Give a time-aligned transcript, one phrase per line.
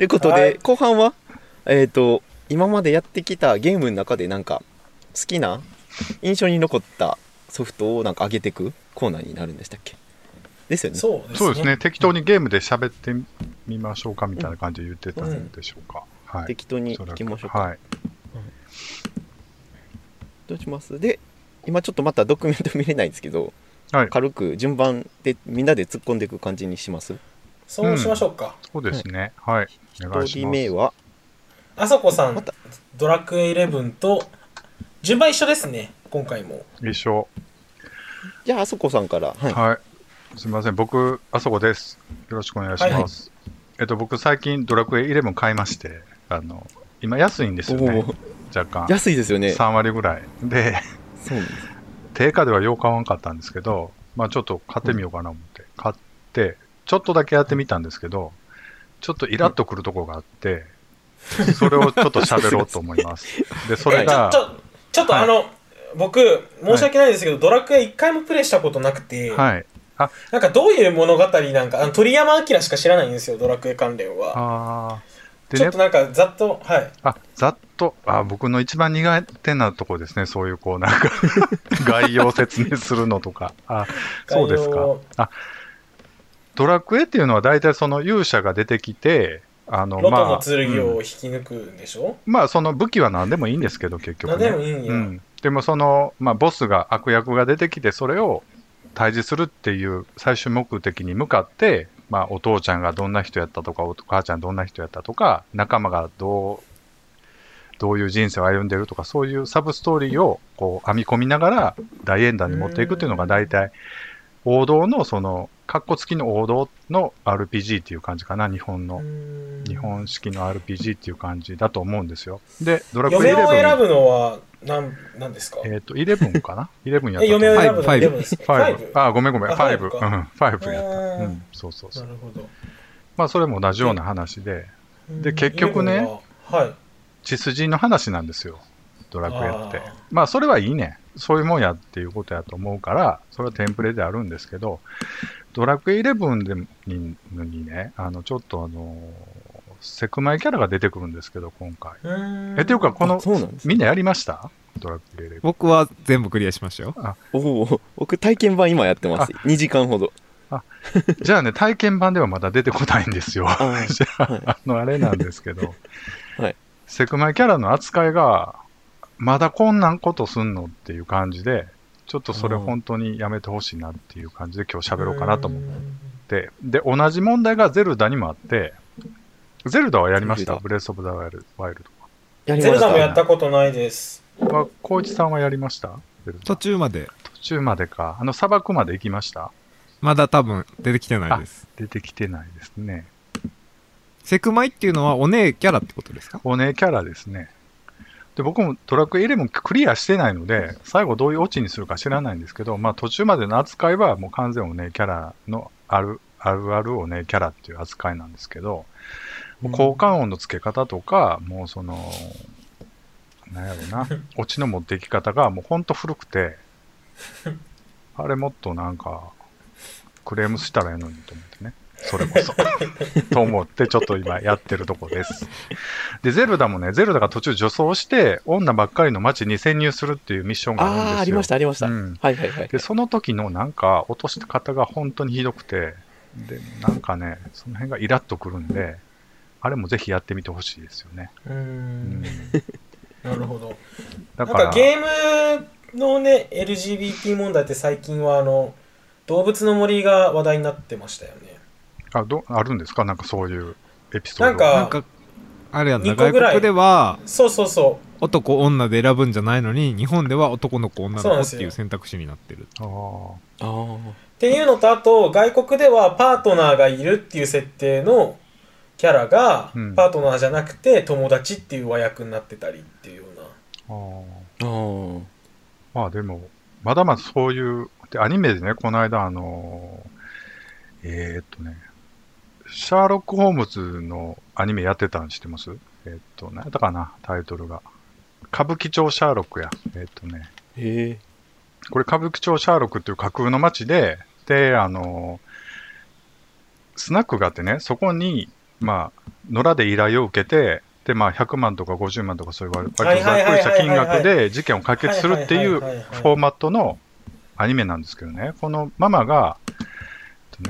[0.00, 1.12] ということで、はい後半は、
[1.66, 4.62] えっ、と、今までやってきたゲームの中でなんか、
[5.14, 5.60] 好きな、
[6.22, 7.18] 印象に残った
[7.50, 9.96] ソフトをなんか上げていくコーナーになるんでしたっけ？
[10.70, 10.98] ですよね。
[10.98, 11.36] そうですね。
[11.36, 11.76] そうですね。
[11.76, 13.12] 適当にゲームで喋って
[13.66, 16.04] みましょうかみたいな感じで言ってたんでしょうか。
[16.24, 16.46] はい。
[16.46, 17.58] 適当にいきましょうか。
[17.58, 17.78] はい。
[20.46, 20.98] どうします？
[20.98, 21.20] で、
[21.66, 23.52] 今ちょっとまたドキュメント見れないんですけど、
[23.92, 24.08] はい。
[24.08, 27.16] 軽く順番でみんなで突っ込んでいく感じにします？
[27.70, 28.56] そうしましょうか。
[28.72, 29.32] そうですね。
[29.36, 29.68] はい。
[30.04, 30.52] お願い一人します。
[30.52, 30.92] 目は、
[31.76, 32.52] あそこさんまた、
[32.96, 34.24] ドラクエ11と、
[35.02, 36.66] 順番一緒ですね、今回も。
[36.82, 37.28] 一緒。
[38.44, 39.36] じゃあ、あそこさんから。
[39.38, 39.52] はい。
[39.52, 39.78] は
[40.34, 40.38] い。
[40.38, 40.74] すみません。
[40.74, 42.00] 僕、あそこです。
[42.28, 43.30] よろしくお願いします。
[43.78, 46.66] えっと、僕、最近ドラクエ11買いまして、あの、
[47.00, 48.04] 今安いんですよね。
[48.52, 48.86] 若干。
[48.88, 49.52] 安いですよね。
[49.52, 50.22] 3割ぐらい。
[50.42, 50.82] で、
[51.24, 51.68] そうなんです。
[52.14, 55.94] 定価ではよう買わんかったんですけど、まあちょっと買ってみようかな思って、買っ
[56.32, 56.56] て、
[56.90, 58.32] ちょっとだけやってみたんですけど、
[59.00, 60.64] ちょっとイラッとくるとこがあって、
[61.54, 63.28] それをちょっと喋ろうと思います。
[63.70, 64.48] で、それえちょがち、ょ
[64.90, 65.44] ちょっとはいあの、
[65.94, 66.18] 僕、
[66.64, 69.64] 申し訳ないですけど、ドラクエ一回もプレイしたことなくて、はい。
[70.32, 74.32] なんかどういう物語なんか、あの鳥山明しか知らないんですよ、ドラクエ関連は。
[74.34, 76.90] あーでねちょっと、なんかざっと、はい。
[77.04, 80.26] あ、ざっと、あ、僕の一番苦手なとこですね。
[80.26, 81.08] そういう、こう、なんか、
[81.86, 83.54] 概要説明するのとか。
[83.68, 83.86] あ、
[84.26, 84.96] そうですか。
[85.16, 85.30] あ、
[86.54, 94.50] ドラクエっていうのは大体その勇者が出てきて、あの、ロトのまあ、剣うんを引き抜くんでしょ、まあ、その武器は何でもいいんですけど、結局、ね。
[94.50, 94.92] 何でもいいんや。
[94.92, 98.42] うん、でもその、まあ、ボスが悪役が出てきてそれを
[98.94, 106.70] 退治するっていう最終目的に向かって、まあ、お父ちゃんがどんな人やったとかお母ちゃんどんな人やったとか仲間がどう
[107.78, 113.72] どういう人生を歩んでるとかそういうサブストーリーをこう編み込みながら大演談に持っていくっていうのが大体
[114.44, 125.60] 王道のそのカッコ付きの王道の RPG っていう感じかな日本のうん日本式の RPG っていう感じだと思うんですよでドラクエ嫁を選11ぶのは何何ですか？
[125.64, 128.44] えっ、と11かな？11やった嫁を選ぶのファイブ11ですか？
[128.44, 128.92] ファイブ。
[128.94, 129.52] あ、ごめんごめん。
[129.52, 129.88] あファイブ。
[129.90, 130.90] ファイブかうん、ファイブやった。
[130.90, 132.04] ううんん、そうそうそう。
[132.04, 132.48] なるほど。
[133.16, 134.66] まあ、それも同じような話で、
[135.08, 136.20] で結局ね11は、
[136.62, 136.72] はい。
[137.22, 138.58] 血筋の話なんですよ。
[139.10, 139.80] ドラクエって。
[140.10, 140.98] まあ、それはいいね。
[141.16, 144.80] そういうもんやっていうことやと思うから、それはテンプレであるんですけど、
[145.52, 148.96] ドラクエ11でににね、あの、ちょっとあの、
[149.80, 151.92] セクマイキャラが出てくるんですけど、今回。
[152.58, 153.74] え、っていうか、このあ、そうなんですね。
[153.74, 154.50] みんなやりました？
[154.78, 155.40] ドラクエ11。
[155.42, 156.94] 僕は全部クリアしましたよ。
[157.32, 159.32] おお僕体験版今やってます。
[159.32, 160.12] 2時間ほど。
[161.22, 163.46] じゃあね、体験版ではまだ出てこないんですよ。
[163.48, 163.56] あ
[163.88, 164.42] じゃあ、はい。
[164.46, 165.74] あの、あれなんですけど、
[166.38, 166.56] はい。
[166.86, 168.56] セクマイキャラの扱いが、
[169.22, 171.68] まだこんなんことすんのっていう感じで、
[172.06, 175.62] ちょっとそれうん本当にやめてほしいなっていう感じで今日喋ろうかなと思っ
[176.26, 178.72] て、で、同じ問題がゼルダにもあって、
[179.66, 180.56] ゼルダはやりました？
[180.56, 181.84] ブレスオブザワイルワイル
[182.46, 184.24] やりましたゼルダもやったことないです。
[184.40, 184.66] ドは。
[184.82, 185.90] 光一さんはやりました？
[186.46, 188.16] 途中まで、途中までか。
[188.18, 189.52] あの砂漠まで行きました？
[190.00, 191.68] まだ多分出てきてないです。
[191.76, 193.04] 出てきてないですね。
[194.24, 196.40] セクマイっていうのはお姉キャラってことですか？
[196.42, 197.50] お姉キャラですね。
[198.36, 208.86] で、僕もドラクエ11クリアしてないので、最後どういうオチにするか知らないんですけど、まあ途中までの扱いはもう完全お姉キャラのある、あるあるお姉キャラっていう扱いなんですけど、
[209.60, 211.98] もう効果音の付け方とか、もうその、
[213.52, 216.56] なんやろな、 オチの持っていき方がもうほんと古くて、
[218.16, 219.30] あれもっとなんか、
[220.24, 221.72] クレームしたらええのにと思ってね。
[222.02, 222.54] それこそ。
[223.30, 225.48] と思って、ちょっと今やってるとこです。
[226.22, 231.14] で、ゼルダもね、ゼルダが途中女装して、女ばっかりの街に潜入するっていうミッションがあるんですよ。
[231.14, 235.94] ああありましたありました、うんはいはいはいで、その時のなんか、落とし方が本当にひどくて、
[236.36, 238.96] で、なんかね、その辺がイラッとくるんで、
[239.60, 241.30] あれもぜひやってみてほしいですよね。
[241.46, 242.22] うんん。
[243.22, 243.76] なるほど。
[244.36, 245.58] だから、なんかゲー
[245.94, 248.74] ムのね、LGBT 問題って最近はあの、
[249.26, 251.58] 動物の森が話題になってましたよね。
[252.12, 253.04] あどあるんですか？
[253.04, 253.76] なんかそういう
[254.14, 254.44] エピソード。
[254.46, 255.04] なんかなんか、
[255.72, 256.54] あれやんな、二個ぐらい。
[256.54, 262.66] 外国ではそうそうそ男女で選ぶんじゃないのに、日本では男の子女の子っていう選択肢になってる。
[262.80, 262.86] あー。
[262.86, 268.38] ああっていうのと、あと、外国ではパートナーがいるっていう設定の
[268.96, 269.94] キャラが、うん。
[269.94, 273.46] パートナーじゃなくて友達っていう和訳になってたりっていうような。
[273.96, 274.66] あー。
[274.66, 275.22] あー。
[275.94, 276.42] まあでも、
[276.82, 281.76] まだまだそういう、で、アニメでね、この間、あのー、えーっとね、
[282.72, 285.70] シャーロック・ホームズのアニメやってたん知ってます？
[286.06, 287.82] えーっと、何やったかな、タイトルが。
[288.52, 289.70] 歌舞伎町シャーロックや。
[289.94, 291.18] えーっとね、へえ。
[291.90, 295.50] これ歌舞伎町シャーロックっていう架空の街で、で、あのー
[296.96, 306.98] スナックがあってね、そこに、まあ、野良で依頼を受けて、で、まあ、100万とか50万とかそういう割とざっくりした金額で事件を解決するっていうフォーマットの
[307.56, 309.56] アニメなんですけどね、このママが、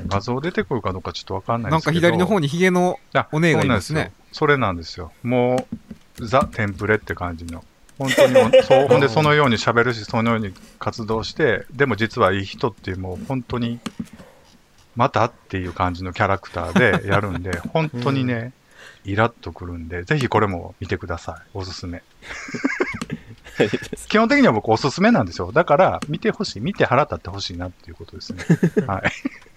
[0.07, 2.13] 画像出てくるかどうかちょっとわかんないなんかですけど。
[2.13, 5.11] 左の方にヒゲのあお姉がいますねそうなんですよそれなんですよ。
[5.23, 5.67] も
[6.19, 7.63] う、ザ・テンプレって感じの。
[7.97, 13.79] 本当にもう、そう、 ほんでそのように喋るし、そのように活動して、でも実はいい人っていう、もう本当に、
[14.95, 18.53] またっていう感じのキャラクターでやるんで、 本当にね、
[19.03, 21.49] イラッとくるんで、ぜひこれも見てください。
[21.53, 22.01] おすすめ。
[24.07, 25.51] 基本的には僕おすすめなんですよ。
[25.51, 26.59] だから、見てほしい。
[26.61, 28.43] 見て腹立ってほしいなっていうことですね。
[28.87, 29.11] はい。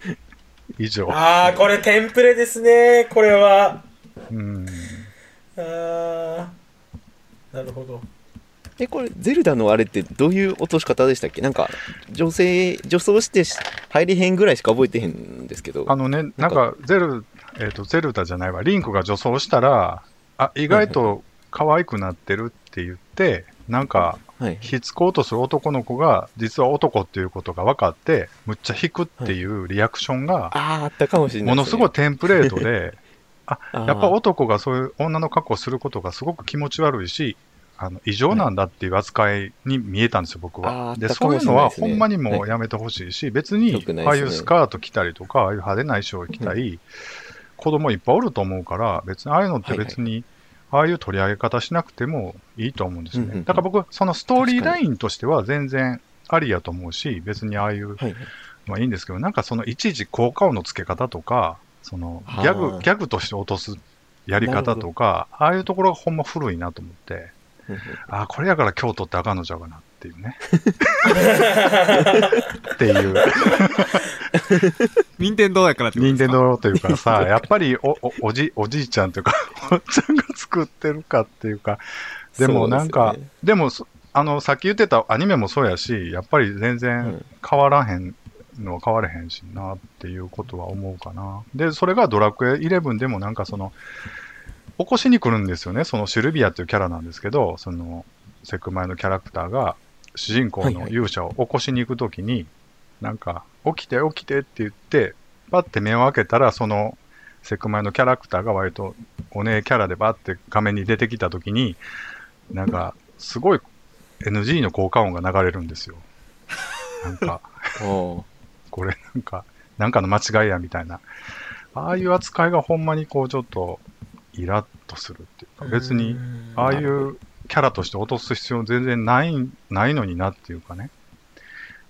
[0.78, 1.10] 以上。
[1.12, 3.82] ああ、これテンプレですね、これは。
[4.30, 4.66] うん。
[5.56, 6.46] あー
[7.56, 8.00] なるほど。
[8.80, 11.40] えこれゼルダのあれってどういう落とし方でしたっけ？
[11.42, 11.70] なんか
[12.10, 13.56] 女性女装してし
[13.90, 17.24] 入れへんぐらいしか覚えてへんですけどあのね、なんか、ゼル、
[17.60, 20.02] えっ、と、ゼルダじゃないわ、リンクが女装したら、
[20.38, 21.22] あ、意外と
[21.52, 24.24] 可愛くなってるって言って、なんか、はい
[24.60, 32.94] ひっつこうとする男の子が、実は男っていうことが分かって、むっちゃ引くっていうリアクションが、あったかもしれないものすごいテンプレートで、
[33.46, 33.86] あー。
[33.86, 37.36] やっぱ男がそういう女の格好をすることがすごく気持ち悪いし、
[37.76, 40.94] あの異常なんだっていう扱いに見えたんですよ、僕は。
[40.96, 46.78] で、そういうのはほんまにもうやめてほしいし、別にああいうスカート着たりとか、ああいう派手な衣装を着たり、
[47.56, 50.24] 子供いっぱいおると思うから、別にああいうのって別に、
[50.74, 53.26] ああいう取り上げ方しなくてもいいと思うんですよね。
[53.26, 53.44] うんうんうん。
[53.44, 58.14] だから僕、そのストーリーラインとしては全然ありやと思うし、別にああいうはいはい。
[58.66, 63.76] まあいいんですけど、なんかそのいちいち効果音の付け方とか、そのギャはグ、あギャグとして落とす
[64.26, 67.30] やり方とか、ああいうところがほんま古いなと思って、
[68.08, 69.76] ああ、これやから京都ってあかんのちゃうかな。
[69.76, 70.36] っていうね。
[72.74, 73.14] っていう、
[75.18, 79.32] 任天堂やからってこと任天堂というかさ、やっぱりおおおじおじいちゃんというか、
[79.72, 81.78] おっちゃんが作ってるかっていうか、
[82.38, 88.14] でもなんか、でねでもそあの、さっき言ってたアニメもそうやし、やっぱり全然変わらへん
[88.58, 91.42] のは変われへんしなっていうことは思うかな。
[91.54, 93.72] で、それがドラクエ11でもなんかその、
[94.78, 95.84] 起こしに来るんですよね。
[95.84, 98.04] そのシルビアっていうキャラなんですけど、その、
[98.44, 99.76] セクマイのキャラクターが、
[100.14, 102.46] 主人公の勇者を起こしに行くときに、
[103.00, 105.14] なんか、起きて起きてって言って、
[105.50, 106.96] パッて目を開けたら、その、
[107.42, 108.94] セクマイのキャラクターが割と
[109.30, 111.76] お姉キャラでバッて画面に出てきたときに、
[112.52, 113.60] なんか、すごい
[114.20, 115.96] NG の効果音が流れるんですよ。
[117.04, 117.40] なんか、
[118.70, 119.44] これなんか、
[119.78, 121.00] なんかの間違いやみたいな。
[121.74, 123.80] ああいう扱いがほんまにこうちょっと
[124.32, 126.16] イラッとするっていうか、別に、
[126.56, 127.18] ああいう
[127.48, 129.34] キャラとして落とす必要全然ない、
[129.70, 130.90] ないのになっていうかね、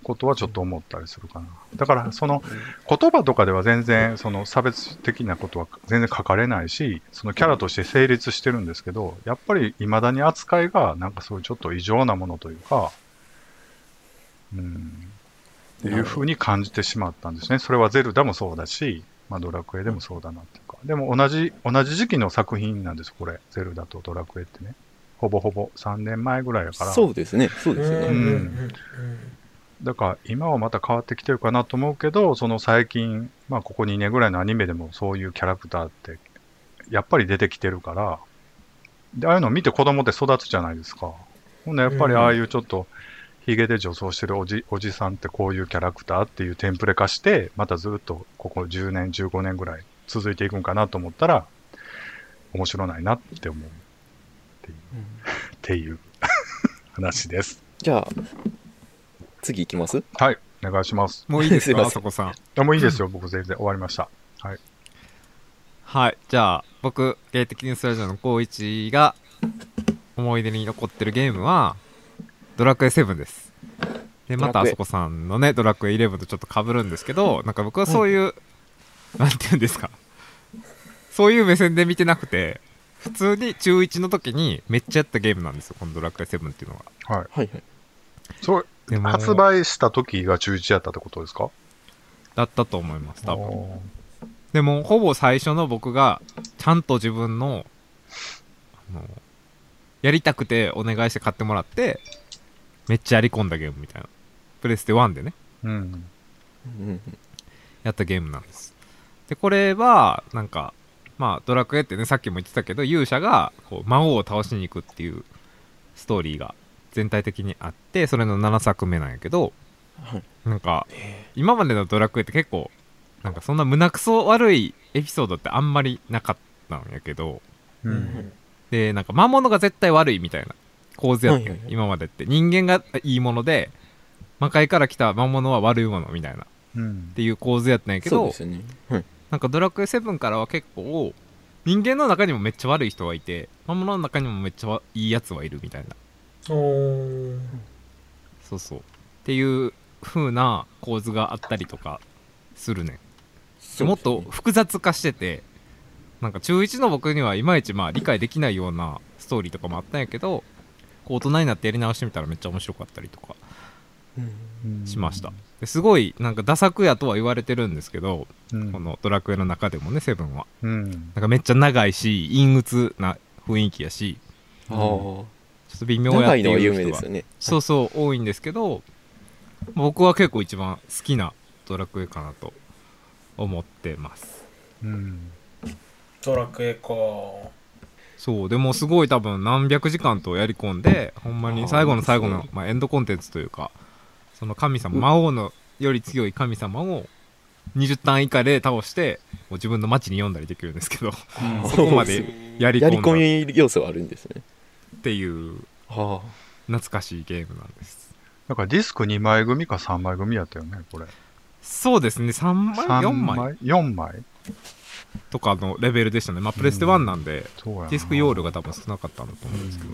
[0.05, 1.47] ことはちょっと思ったりするかな。
[1.77, 2.43] だから、その
[2.89, 12.93] 言葉とかでは全然その差別的なことは全然書かれないし、そのキャラとして成立してるんですけど、やっぱり未だに扱いがなんかそういうちょっと異常なものというか、
[14.55, 15.09] うん、
[15.81, 17.59] っていう風に感じてしまったんですね。
[17.59, 20.77] それはゼルダもそうだし、まあ、ドラクエでもそうだなっていうか。
[20.85, 23.41] でも同じ、同じ時期の作品なんです、これ。
[23.51, 24.75] ゼルダとドラクエってね。
[25.25, 26.93] ほぼほぼ3年前ぐらいやから。
[26.93, 27.49] そうですね。
[27.49, 28.71] そうですよね、うん
[29.83, 36.19] だから今はまた変わってきてるかなと思うけど、その最近、まあここ2年ぐらいのアニメでもそういうキャラクターって、
[36.91, 38.19] やっぱり出てきてるから、
[39.15, 41.13] で、ああいうのを見て子供って育つじゃないですか。
[41.67, 42.87] ほんでやっぱりああいうちょっと、
[43.45, 51.45] ヒゲで女装してるおじおじさんってこういうキャラクターっていうテンプレ化して、またずっとここ10年、15年ぐらい続いていくんかなと思ったら、
[52.55, 53.71] 面白ないなって思う
[54.65, 55.99] っていう、っていう
[56.95, 57.63] 話です。
[57.79, 58.09] じゃあ
[59.43, 60.03] 次行きます？
[60.15, 61.25] はい、お願いします。
[61.29, 62.33] もういいですすいませんかあそこさん。
[62.57, 64.09] あもういいですよ、僕全然終わりました。
[64.41, 64.59] はい。
[65.85, 66.19] はい。
[66.29, 69.15] じゃあ、僕、芸的ニュースラジオの高一が
[70.17, 71.77] 思い出に残ってるゲームは、
[72.57, 73.53] ドラクエ7です。
[74.29, 78.35] で、またあそこさんのね、ドラクエ11とちょっと被るんですけど、なんか僕はそういう、
[79.19, 79.91] なんて言うんですか？
[81.11, 82.61] そういう目線で見てなくて、
[83.05, 86.77] 普通に中1の時にめっちゃやったゲームなんですよ、このドラクエ7っていうの
[87.09, 87.15] が。
[87.17, 87.27] はい。
[87.31, 87.63] はいはい
[88.41, 91.51] そう、でも発売した時が中1やったってことですか？
[92.35, 93.45] だったと思います、多分。
[93.45, 93.83] お
[94.53, 96.23] でもほぼ最初の僕が
[96.59, 97.67] ちゃんと自分の
[98.91, 99.09] あの
[100.03, 102.01] やりたくてお願いして買ってもらって
[102.89, 104.09] めっちゃやり込んだゲームみたいな
[104.61, 105.75] プレステ1でねーうん。
[105.75, 107.01] うんうん
[107.83, 108.75] やったゲームなんです
[109.29, 110.73] でこれはなんか
[111.19, 115.25] まあドラクエってねさっきも言ってたけど勇者がこう魔王を倒しに行くっていう
[115.95, 116.55] ストーリーが
[116.93, 119.53] 全体的にあってそれの7作目なんやけど
[120.03, 120.23] はい。
[120.45, 120.87] なんか
[121.37, 122.71] 今までのドラクエって結構
[123.23, 127.43] なんかそんな胸くそ悪いエピソードってあんまりなかっったんやけど
[127.85, 127.97] ううん。
[127.97, 128.33] ん
[128.71, 130.55] でなんか魔物が絶対悪いみたいな
[130.97, 132.25] 構図やって、今までって。
[132.27, 133.71] 人間がいいもので
[134.41, 137.13] 魔界から来た魔物は悪いものみたいなっうん。
[137.15, 138.61] ていう構図やったんやけどそうですよね。
[138.89, 139.05] はい
[139.35, 141.13] なんかドラクエ7からは結構
[141.65, 145.97] 人間の中にもめっちゃ悪い人がいて魔物の中にもめっちゃいいやつはいるみたいな。
[146.45, 146.55] そ
[148.55, 148.79] うそう。
[148.79, 148.83] っ
[149.25, 152.01] ていう風な構図があったりとか
[152.55, 153.01] するね
[153.59, 155.43] そうもっと複雑化してて
[156.21, 160.45] なんか中1の僕にはいまいちまあ理解できないようなストーリーとかもあったんやけど
[161.05, 163.35] こう大人になってやり直してみたらめっちゃ面白かったりとか。
[163.35, 163.44] うん
[164.87, 165.33] しました。
[165.61, 168.73] ですごいなんかダ作やとは言われてるんですけど、うん。
[168.73, 170.47] このドラクエの中でもねセブンは。
[170.63, 170.91] うん。
[170.91, 173.17] なんかめっちゃ長いし陰鬱な
[173.47, 174.19] 雰囲気やし
[174.71, 175.27] ああちょ
[175.77, 177.25] っと微妙やって長いう人が名ですよね。
[177.41, 178.83] そうそう多いんですけど
[179.75, 181.33] 僕は結構一番好きな
[181.67, 182.53] ドラクエかなと
[183.37, 184.45] 思ってます。
[184.83, 185.31] うん。
[186.25, 186.89] ドラクエか。
[188.17, 193.71] そうでもすごい多分何百時間とやり込んでほんまに最後の最後の、まあ、エンドコンテンツというか
[194.35, 197.07] その神様魔王のより強い神様を
[197.77, 201.13] 20ターン以下で倒してもう自分の街に読んだりできるんですけど
[201.71, 202.25] そこまで
[202.59, 203.11] やりやり込んだ。
[203.11, 204.43] っ込み要素はあるんですね。
[205.03, 206.23] ていうは
[206.67, 208.15] 懐かしいゲームなんです。
[208.49, 211.07] だからディスク2枚組か3枚組やったよね、これ。
[211.63, 212.29] そうですね。
[212.29, 214.23] 3枚4枚 ?4 枚？
[215.31, 216.41] とかのレベルでしたね。
[216.41, 217.89] まあプレステ1なんで、そうやな。
[217.89, 219.91] ディスク容量が多分少なかったんだと思うんですけど、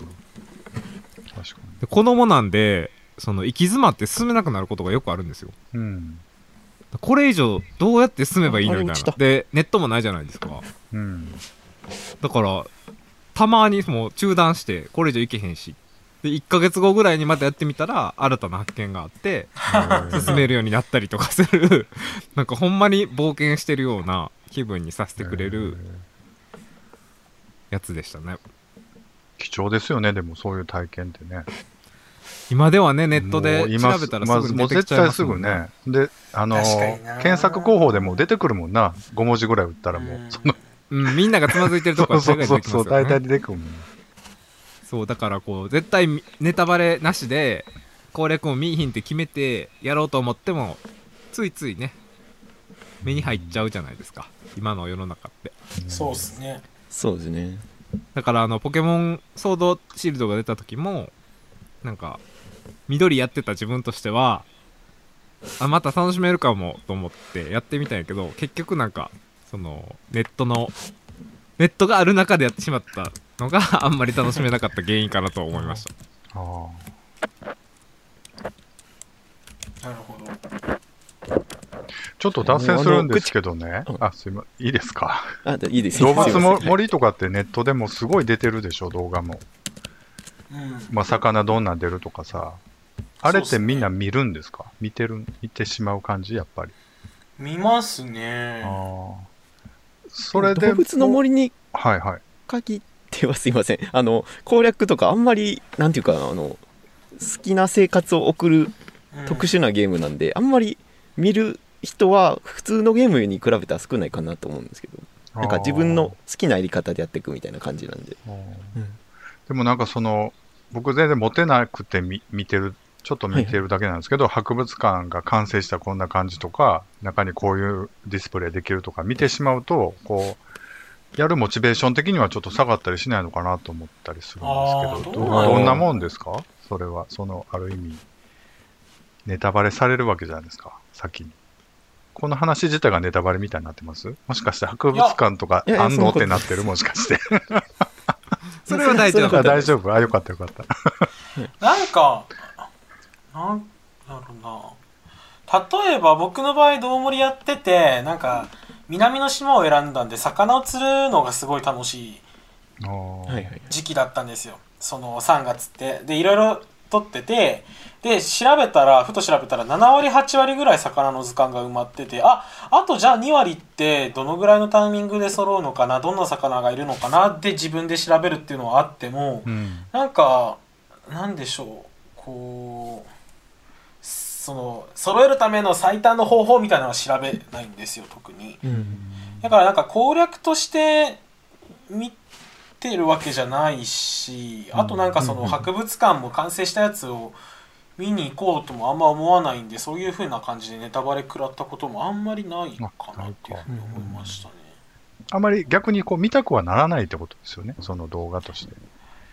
[1.35, 5.79] 確かで子供なんでその行き詰まって進めなくなることがよくあるんですよに。
[5.79, 6.19] うん。
[6.99, 10.61] これ以上どうやって進めばいいのみたいなでネットもないじゃないですか
[10.93, 11.33] うん。
[12.21, 12.65] だから
[13.33, 15.75] たまにもう中断してこれ以上いけへんし
[16.21, 19.47] で1ヶ月後ぐらいにまたやってみたら新たな発見があって
[20.25, 21.87] 進めるようになったりとかする
[22.35, 25.77] なんかほんまに冒険してるような気分にさせてくれる
[27.69, 28.37] やつでしたね
[29.41, 31.43] 貴重ですよね、でもそういう体験ってね。
[32.51, 35.69] 今ではねネットで調べたらますずもうぐに出てきちゃい絶対ますもんね。
[35.83, 36.05] すぐね。
[36.05, 36.57] で、あの
[37.21, 38.93] 検索候補でも出てくるもんな。
[39.15, 40.19] 5文字ぐらい打ったらもう。
[40.29, 40.53] その。
[40.89, 42.81] うん、みんながつまずいてるとこそうは出てきそう。
[42.81, 43.67] そうそう、大体出てくるもん。
[44.83, 47.63] そうだからこう絶対みネタバレなしで
[48.11, 50.75] 攻略を見いひんって決めてやろうと思っても
[51.31, 51.93] ついついね
[53.01, 54.27] 目に入っちゃうじゃないですか。
[54.57, 55.53] 今の世の中って。
[55.87, 56.61] そうっすね。
[56.89, 57.57] そうですね。
[58.13, 61.09] だからあのポケモンソードシールドが出た時も
[61.83, 62.19] なんか
[62.87, 64.43] 緑やってた自分としては
[65.59, 69.09] あまた楽しめるかもと思ってやってみたんやけど結局なんか
[69.49, 70.69] そのネットの
[71.57, 75.91] ネットがある中でやってしまったのが あんまり楽しめなかった原因かなと思いました
[76.35, 76.67] あ
[79.83, 80.79] なるほどー
[82.19, 84.67] ちょっと脱線するんですけどねあすいません。
[84.67, 85.23] いいですか？
[85.43, 89.39] あいいですよ動物も森とかってネットでもすごい出てるでしょ、動画も。
[90.51, 92.53] うんまあ、魚どんなん出るとかさ。
[93.23, 94.65] あれってみんな見るんですか？
[94.81, 96.33] 見てる、見てしまう感じ？
[96.33, 96.71] やっぱり。
[97.37, 99.69] 見ますねああ。
[100.09, 100.69] それで。
[100.69, 102.21] 動物の森にはいはい。
[102.47, 102.81] 限っ
[103.11, 106.57] てはすいませんあの攻略とかあんまりなんていうかなあの好
[107.41, 108.71] きな生活を送る
[109.15, 110.77] うん特殊なゲームなんで、あんまり
[111.15, 114.97] 見る人は普通のゲームに比べたら少ないかなと思うんですけど
[115.39, 118.17] なんか自分の好きなやり方でやっていくみたいな感じなんで。
[118.27, 118.85] うん
[119.51, 120.31] でもなんかその、
[120.71, 130.37] 僕全然持てなくて見見てる、ちょっと見てるだけなんですけど、博物館が完成したこんな感じとか、中にこういうディスプレイできるとか見てしまうと、こ
[131.17, 136.45] う、やるモチベーション的にはちょっと下がったりしないのかなと思ったりするんですけど、どどんなもんですか？
[136.69, 137.97] それは、その、ある意味、
[139.25, 141.31] ネタバレされるわけじゃないですか、先に。
[142.13, 144.15] この話自体がネタバレみたいになってます？
[144.27, 146.63] もしかして博物館とかいやいやあんそんなことのってなってる？
[146.63, 147.19] もしかして。
[148.71, 149.43] それは大丈夫。
[149.43, 149.93] 大丈夫。
[149.93, 150.63] あ、よかったよかった。
[151.65, 152.23] なんか
[153.33, 153.69] なん
[154.07, 155.59] だろうな。
[155.85, 158.47] 例えば僕の場合どうもりやっててなんか
[158.87, 162.21] 南の島を選んだんで魚を釣るのがすごい楽しい
[163.69, 164.57] 時期だったんですよ。
[164.79, 166.01] その3月って。
[166.05, 167.65] でいろいろ撮ってて
[168.01, 179.85] で調べたらふと調べたら7割8割ぐらい魚の図鑑が埋まっててああとじゃあ2割ってどのぐらいのタイミングで揃うのかなどんな魚がいるのかなって自分で調べるっていうのはあっても、うん。
[179.91, 180.57] なんか
[181.11, 183.09] なんでしょうこう
[184.01, 188.57] その揃えるための最短の方法みたいなのは調べないんですよ特に。
[189.43, 191.19] だからなんか攻略として
[191.89, 192.11] 見
[192.79, 197.31] てるわけじゃないしあとなんかその博物館も完成したやつを
[198.01, 204.55] 見に行こうともあんま思わないんでそういう風な感じでネタバレ食らったこともあんまりないかなっていうふうに思いましたね。
[205.29, 208.73] あまり逆にこう見たくはならないってことですよね、その動画として。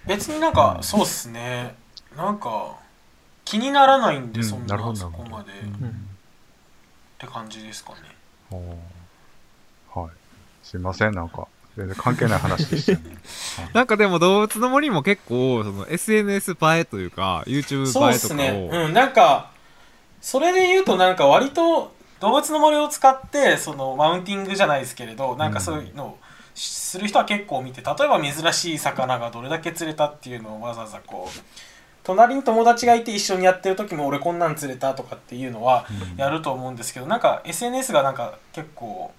[0.07, 1.75] 別になんかそうっすね。
[2.17, 2.77] なんか
[3.45, 6.09] 気にならないんで、うんそんななるほどそこまで、うん。
[7.19, 7.99] て感じですかね。
[9.95, 10.11] はい。
[10.63, 11.49] すいません、なんか、
[11.79, 12.99] 全然関係ない話でしたね。
[13.73, 18.03] なんかでも動物の森も結構、その SNS 映えというか、YouTube 映えとかを。
[18.03, 19.51] そうっすねうんなんか
[20.21, 26.19] それで言うとなんか割と動物の森を使ってそのマウンティングじゃないですけれどなんかそういうのを
[26.55, 31.41] する人は結構見て例えば珍しい魚がどれだけ釣れたっていうのをわざわざこう
[32.03, 39.13] 隣に友達がいて一緒にやってる時も俺こんなん釣れたとかっていうのはやると思うんですけどなんか SNS がなんか結構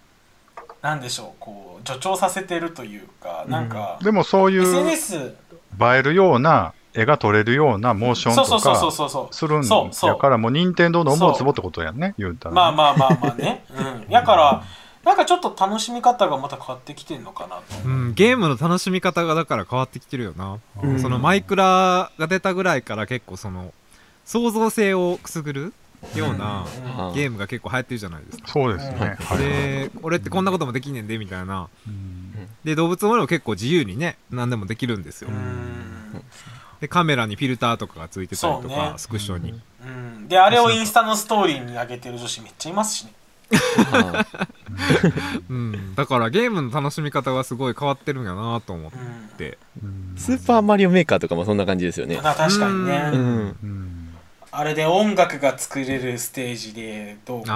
[0.81, 5.33] なんでしょうこう助長させてるというかなんか、でもそういう SNS 映
[5.98, 12.55] えるような絵が撮れるようなモーションとそうそうそうかそうそうするんそうそうやから、もう任天堂の思うつぼってことやんね、言うたら。
[12.55, 13.63] まあまあまあまあね。
[14.07, 14.12] うん。
[14.12, 14.63] やから、
[15.03, 17.63] なんかちょっと楽しみ方がまた変わってきてんのかなと。
[17.86, 20.59] うん、ゲームの楽しみ方がだから変わってきてるよな。
[20.81, 23.74] うんそのマイクラが出たぐらいから結構その、
[24.25, 25.74] 創造性をくすぐる
[26.15, 26.65] ような
[27.13, 28.48] ゲームが結構流行ってるじゃないですか。
[28.48, 29.18] そうですね。
[29.38, 31.68] で、俺ってこんなこともできんねんで、みたいな。
[31.88, 32.29] うん
[32.63, 35.34] で、動物の森も結構自由にね、何でもできるんですよう。
[35.34, 36.22] ん。
[36.82, 39.60] で、カメラにフィルターとかがついてたりとか、ねスクショに。
[39.86, 40.27] うん。
[40.27, 43.13] で、あれをインスタのストーリーに上げてる女子めっちゃいますしね。
[43.91, 44.25] あ
[45.50, 45.96] うん。
[45.96, 49.38] だからゲームの楽しみ方がすごい変わってるんやなと思っうん。
[49.38, 49.58] て。
[49.84, 52.20] うんスーパーマリオメーカーとかもそんな感じですよね。
[52.22, 53.10] まあ確かにね。
[53.13, 53.99] うん。
[54.53, 57.53] うんあれで音楽が作れるステージでどうこうみたい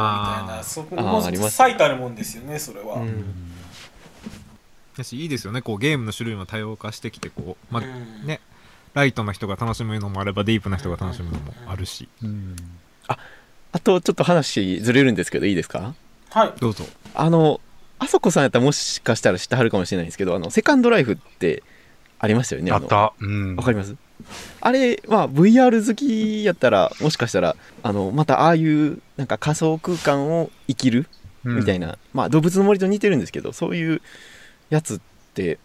[0.57, 2.95] な、そこもあります最たるもんですよね、それは。
[2.97, 3.23] うん
[4.95, 5.63] だし、いいですよね。
[5.63, 8.41] こうゲームの種類も多様化してきて、こう、まあ、うんね、
[8.93, 12.07] ライトな人が楽しむのもあれば、ディープな人が楽しむのもあるし。
[12.23, 12.55] うん
[13.07, 15.95] あと、ちょっと話ずれるんですけど、いいですか？
[16.29, 16.53] はい。
[16.59, 16.85] どうぞ。
[17.15, 17.59] あの、
[17.97, 21.63] あそこさんやったらもしかしたら知ってはるかもしれないんですけど、あの、セカンドライフって
[22.19, 22.69] ありましたよね。
[22.69, 23.13] のあった。
[23.19, 23.95] うんわかります？
[24.61, 31.07] あれは VR 好きやったらもしかしたらあのまたああいうなんか仮想空間を生きる
[31.43, 34.01] みたいな、まあ動物の森と似てるんですけどそういう
[34.69, 34.99] やつっ
[35.33, 35.59] て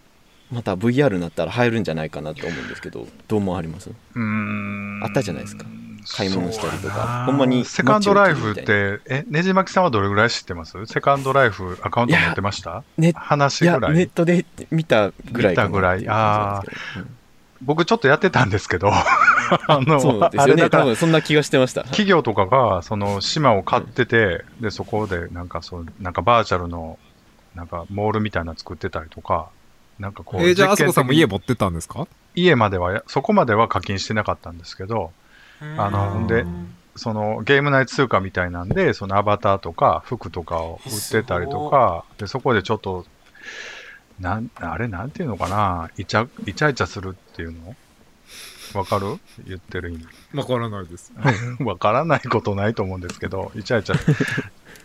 [0.50, 3.90] また VR になったら入るんじゃないかなと思うんですけどどう思われます？
[4.14, 5.00] うん。
[5.04, 5.66] あったじゃないですか。
[6.16, 10.86] 買い物したりとかほんまにセカンドライフって、え、ねじまきさんはどれぐらい知ってます？
[10.86, 12.82] セカンドライフアカウント持ってました？
[12.96, 13.94] ね話ぐらい。
[13.94, 15.98] ネットで見たぐらい見たぐらい。
[15.98, 17.17] ってうん
[17.62, 21.82] 僕ちょっとやってたんですけど、 あの、うんそうですあれだからよね多分そんな気がしてました。
[21.84, 26.98] 企業とかが、その島を買ってて、で、そこで、なんかそう、なんかバーチャルの、
[27.54, 29.48] なんかモールみたいなの作ってたりとか、
[29.98, 32.06] なんかこう、えーじゃあ、あそ実験的にこさんも家持ってたんですか？
[32.34, 35.10] 家まではや、そこまでは課金してなかったんですけど、
[35.76, 36.44] あので
[36.94, 43.06] そのゲーム内通貨みたいなんで、そのアバターとか服とかを売ってたりとか、でそこでちょっと、
[44.20, 47.76] なん、あれなんていうのかな、イチャ、イチャイチャするっていうの？
[48.74, 49.18] わかる？
[49.46, 50.06] 言ってる意味。
[50.34, 51.12] わからないです。
[51.64, 53.98] わからないことないと思うんですけど、イチャイチャ。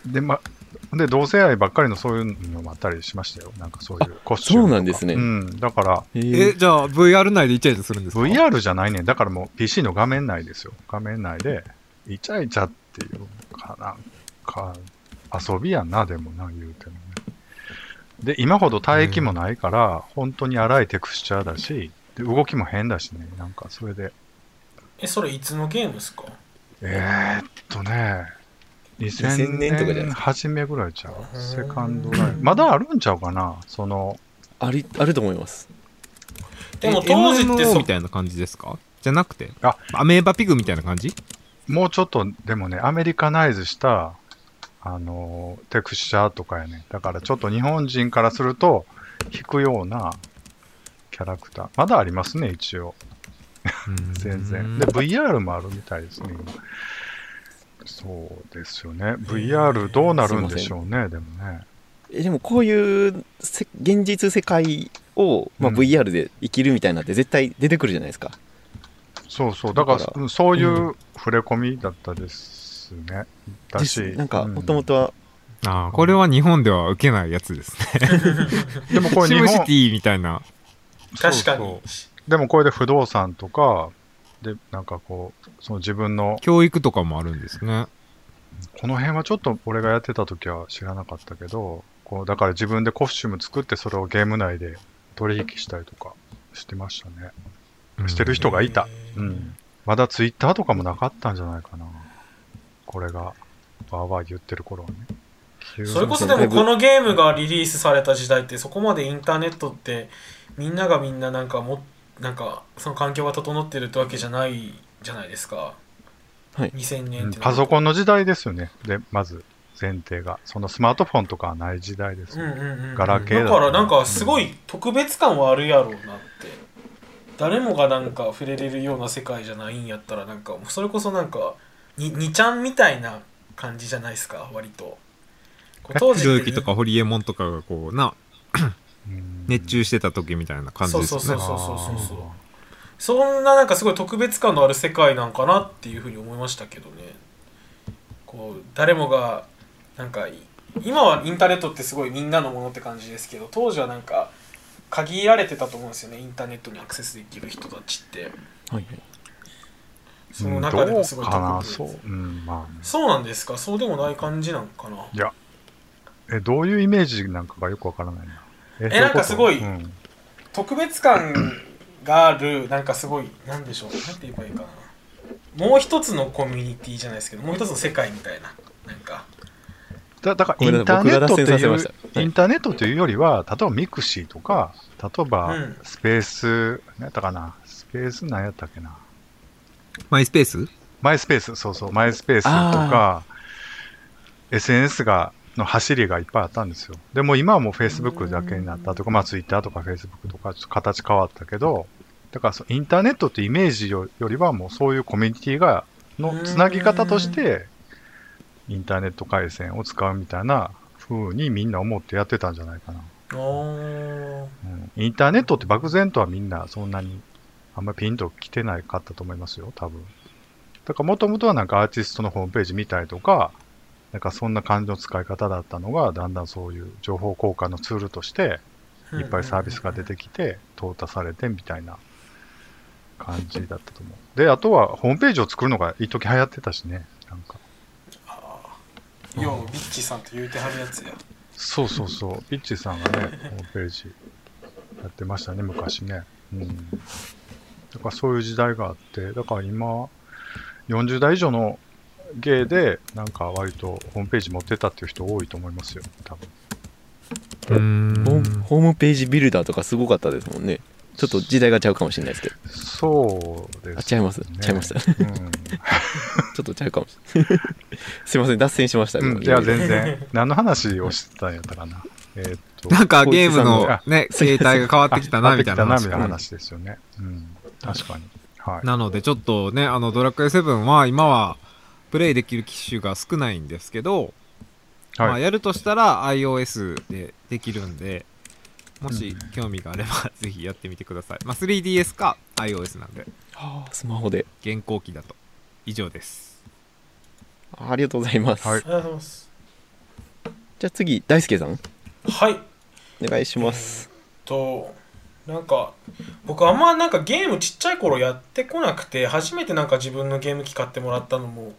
[0.06, 0.40] で、ま、
[0.92, 3.52] で、同性愛ばっかりのそういうのもあったりしましたよ。
[3.58, 4.68] なんかそういうコスチューム。
[4.68, 5.58] そうなんですねうん。
[5.58, 9.04] だから、ええーじゃあ、VR 内でイチャイチャするんですか？VR じゃないねん。
[9.04, 10.72] だからもう PC の画面内ですよ。
[10.90, 11.64] 画面内で、
[12.06, 13.26] イチャイチャっていう
[13.58, 13.96] かなん
[14.46, 14.74] か、
[15.46, 16.98] 遊びやんな、でもな、言うてもね。
[18.24, 24.12] で、今ほど帯域もないから、本当に荒いテクスチャーだし、で動きも変だしね、なんかそれで。
[24.98, 26.24] え、それいつのゲームですか？
[26.80, 28.26] えー、っとね、
[28.98, 31.14] 2000 2000年とかじゃない初めぐらいちゃう？
[31.34, 32.38] うんセカンドライフ。
[32.40, 33.56] まだあるんちゃうかな？
[33.66, 34.18] その、
[34.60, 35.68] ありあると思います。
[36.80, 38.78] でもえ当時ってそみたいな感じですか？
[39.02, 39.50] じゃなくて？
[39.62, 41.14] あアメーバピグみたいな感じ？
[41.66, 44.12] もうちょっと、でもね、アメリカナイズした、
[44.84, 46.84] あの、テクスチャーとかやね。
[46.90, 48.84] だからちょっと日本人からすると、
[49.32, 50.12] 引くような
[51.10, 51.68] キャラクター。
[51.76, 52.94] まだありますね、一応。
[54.12, 54.78] 全然。
[54.78, 56.52] で、VR もあるみたいですね、今。
[57.86, 59.14] そうですよね。
[59.14, 61.66] VR どうなるんでしょうね、でもね。
[62.12, 68.32] えでもこういうせ現実世界を、まあ、うん VR で生きるみたいなって絶対出てくるじゃないですか、
[69.28, 69.74] そうそう。
[69.74, 73.26] だから、そういう触れ込みだったですね。
[73.70, 75.12] だでし、すなんかうんもともとは
[75.66, 78.08] ああこれは日本では受けないやつですね
[78.92, 80.42] でもこれ日本シムシテ、ィみたいな
[81.18, 81.88] 確かにそう
[82.28, 83.90] でもこれで不動産とか、
[84.42, 87.86] で、なんかこう、その自分の、教育とかもあるんですね
[88.80, 94.78] この辺はちょっと俺がやってた時は知らなかったけど、こう、だから自分でコスチューム作ってそれをゲーム内で
[95.16, 96.14] 取引したりとか
[96.52, 98.08] してましたね。
[98.08, 98.88] してる人がいた。
[99.16, 99.54] うん。
[99.86, 101.84] まだツイッターとかもなかったんじゃないかな。
[102.94, 104.94] これが、わーわー言ってる頃はね。
[105.84, 110.08] それこそでもこのゲームがリリースされた時代ってそこまでインターネットって
[110.56, 111.82] みんながみんななんかも
[112.20, 115.74] なんかその環境が整ってるってわけじゃないじゃないですか。
[116.54, 118.70] はい2000年ってパソコンのの時代ですよね。
[118.86, 119.44] で、まず
[119.80, 120.38] 前提が。
[120.44, 122.44] そのスマートフォンとかはない時代ですよ。
[122.44, 126.04] うんうんうんうんガラケーだだからなんかすごい特別感はあるやろうなって
[127.36, 131.54] 誰もがなんか触れれるような世界じゃないんやったらなんかそれこそなんか
[131.96, 133.20] ににちゃんみたいな
[133.56, 134.50] 感じじゃないですか？
[134.52, 134.98] 割と。
[135.82, 138.14] こう当ひろゆってきとかホリエモンとかがこうな
[139.06, 139.44] うん。
[139.46, 141.24] 熱中してた時みたいな感じですよね。
[141.26, 142.18] そうそうそうそうそうそう。
[142.98, 147.14] そんななんかすごい特別感のある世界なんかなっていうふうに思いましたけどね。
[148.24, 149.46] こう誰もが
[149.96, 150.34] なんかい
[150.82, 154.30] 今はインターネットってすごいみんなのものって感じですけど当時はなんか
[154.90, 156.18] 限られてたと思うんですよね。
[156.18, 158.22] インターネットにアクセスできる人たちって。
[158.22, 158.32] はい
[158.74, 158.86] はい
[160.34, 162.00] その中でもすごいどうかな特別そう。
[162.04, 162.72] うん、まあ。
[162.72, 163.56] ね、そうなんですか？
[163.56, 164.96] そうでもない感じなんかな？
[165.12, 165.32] いや、
[166.30, 168.42] え、どういうイメージなんかがよくわからないな。
[168.80, 169.84] ええなんかすごいどううこ
[170.52, 170.64] と？
[170.64, 171.32] 特別感
[172.02, 173.90] があるなんかすごいなんでしょう？
[173.92, 174.64] なんて言えばいいか
[175.56, 175.66] な？
[175.66, 178.52] もう一つのコミュニティじゃないですけどもう一つの世界みたいな
[178.86, 179.24] なんか。
[179.38, 179.44] うん
[180.24, 182.24] だだからインターネットっていうい。
[182.24, 185.76] インターネットというよりは、例えば mixi とか、例えばうん。
[185.82, 188.96] スペース、何やったかな、スペース何やったっけな、
[190.10, 190.68] マイスペース？
[191.02, 193.22] マイスペース、そうそう、マイスペースとか、
[194.50, 196.96] SNS が、の走りがいっぱいあったんですよ。
[197.12, 201.86] でも今はもう Facebook だけになったとか、まあ Twitter とか Facebook とかちょっと形変わったけど、
[202.32, 205.84] だからそうインターネットってイメージよよりはもうそういうコミュニティが、
[206.18, 207.66] のつなぎ方として、
[208.68, 213.00] インターネット回線を使うみたいな風にみんな思ってやってたんじゃないかな。
[213.32, 217.20] うん、インターネットって漠然とはみんなそんなに
[217.76, 220.04] あんまりピンと来てないかったと思いますよ、多分。
[220.84, 223.50] だからもともとはなんかアーティストのホームページ見たりとか、
[224.12, 228.60] なんかそんな感じの使い方だったのが、だんだんそういう情報交換のツールとして、
[229.12, 231.98] いっぱいサービスが出てきて、淘汰されてみたいな
[233.18, 234.38] 感じだったと思う。
[234.38, 237.58] で、あとはホームページを作るのが一時流行ってたしね、なんか。
[239.36, 241.12] ようビッチさんと言うてはるやつや
[241.56, 244.12] そうそうそう、ピッチさんがね、ホームページ
[245.02, 246.22] やってましたね、昔ね。
[246.52, 246.88] うん。
[247.94, 250.08] だからそういう時代があって、だから今、
[250.88, 251.78] 40代以上の
[252.36, 256.48] 芸で、なんか割とホームページ持ってたっていう人多いと思いますよ、多分。
[257.70, 260.80] うーんホームページビルダーとかすごかったですもんね
[261.16, 263.94] ちょっと時代がちゃうかもしれないですけどそうです、ね。
[263.96, 265.34] あちゃいますちゃいましたうん。
[266.54, 267.60] ちょっとちゃうかもしれない
[268.26, 270.26] すいません脱線しましたうん、いや、全然。
[270.32, 272.02] 何の話をしてたんやったかな。
[272.36, 276.34] えーっと、なんかゲームこのあね、 形態が変わってきたな、あみたいな変わってきたな、みたいな。
[276.34, 276.98] 話ですよね。
[277.20, 277.53] うん。
[277.84, 278.24] 確かに。
[278.58, 278.86] はい。
[278.86, 281.56] なのでちょっとね、あのドラクエ7は今は
[282.10, 284.32] プレイできる機種が少ないんですけど、
[285.18, 285.42] まあはい。
[285.42, 288.24] やるとしたら iOS でできるんで、
[289.00, 291.38] もし興味があれば ぜひやってみてください。
[291.44, 295.36] まあ 3DS か iOS なんで、はあスマホで現行機だと。
[295.86, 296.54] 以上です。
[297.76, 299.50] あありがとうございます、はいありがとうございます
[300.78, 301.78] じゃあ次大輔さん
[302.28, 302.60] はい
[303.22, 304.10] お願いします、
[304.44, 304.94] と
[305.46, 305.92] なんか
[306.46, 311.72] 僕あんまなんかゲームちっちゃい頃やってこなくて初めてなんか自分のゲーム機買ってもらったのも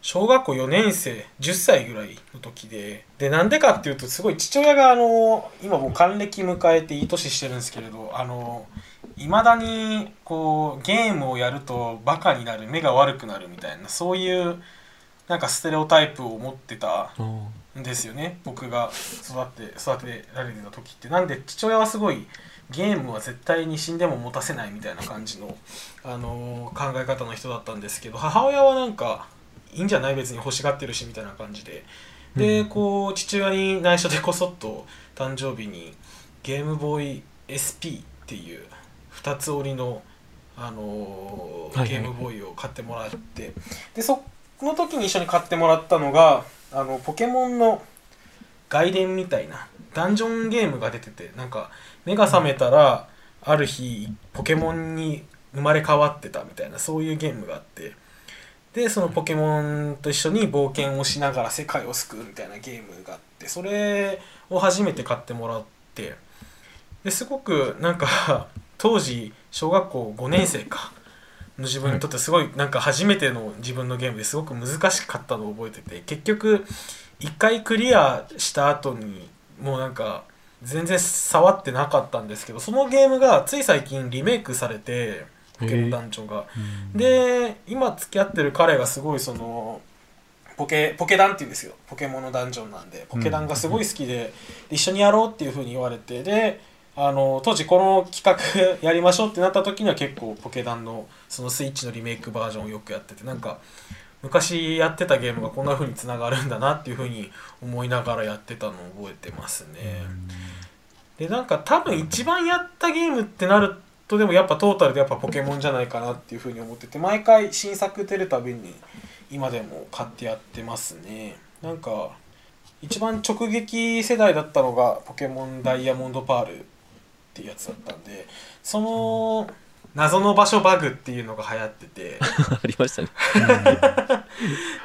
[0.00, 3.04] 小学校4年生10歳ぐらいの時で。
[3.18, 8.66] でなんでかっていうとすごい父親があの今もう還暦迎えていい年してるんですけれどあの
[9.16, 14.62] いまだにこうゲームをやるとバカになる目が悪くなるみたいなそういう
[15.26, 17.12] なんかステレオタイプを持ってた
[17.78, 18.38] んですよね。
[18.44, 21.08] 僕が育って育てられてた時って。
[21.08, 22.26] なんで父親はすごい
[22.70, 25.56] ゲームは絶対に死んでも持たせないみたいな感じの、
[26.04, 29.26] あのー考え方の人だったんですけど母親はなんか
[29.72, 31.84] いいんじゃない別に欲しがってるしみたいな感じで。
[32.36, 35.94] でこう父親に内緒でこそっと誕生日に
[36.42, 38.62] ゲームボーイ SP っていう
[39.12, 40.02] 2つ折りの、
[40.56, 43.54] あのーゲームボーイを買ってもらって
[43.94, 44.22] でそ
[44.62, 47.82] の時に一緒に買ってもらったのがあのポケモンの
[48.68, 51.70] 外伝みたいなダンジョンゲームが出ててなんか
[52.08, 53.06] 目が覚めたら
[53.42, 57.92] ある日ポケモンに生まれ変わってたみたいなそういうゲームがあって。
[58.72, 65.62] でそのポケモンと一緒に冒険をしながら世界を救うみたいなゲームがあってそれを初めて買ってもらっ
[65.94, 66.14] て。
[67.04, 70.92] ですごくなんか当時小学校5年生か
[71.58, 76.64] の自分にとってすごいなんか初めての自分のゲームですごく難しかったのを覚えてて結局
[77.20, 79.28] 一回クリアした後に
[79.60, 80.24] もうなんか
[80.62, 85.24] 全然触ってなかったんですけどそのゲームがつい最近リメイクされて
[85.58, 86.44] ポケモンダンジョンが。
[86.94, 89.80] で今付き合ってる彼がすごいその
[90.56, 91.74] ポケポケダンっていうんですよ。
[91.86, 93.06] ポケモンのダンジョンなんで。
[93.08, 94.32] ポケダンがすごい好きで,、
[94.68, 96.60] で一緒にやろうっていうふうに言われてで
[96.96, 103.58] あの当時この企画やりましょうってなった時には結構ポケダンのそのスイッチのリメイクバージョンをよくやっててなんか
[104.22, 107.30] 昔やってたゲームがこんな風につながるんだなっていう風に
[107.62, 110.02] 思いながらやってたのを覚えてますね。
[111.18, 113.76] でなんか多分一番やったゲームってなる
[114.06, 118.74] とでもやっぱトータルでやっぱポケモンじゃないかなっていう風に思ってて毎回新作出るたびに
[119.30, 121.36] 今でも買ってやってますね。
[121.62, 122.10] なんか
[122.80, 126.62] 一番直撃世代だったのがポケモンダイヤモンドパールっ
[127.34, 128.26] ていうやつだったんで
[128.62, 129.50] その
[129.98, 132.18] 謎の場所バグっていうのが流行ってて。
[132.22, 133.08] ありましたね。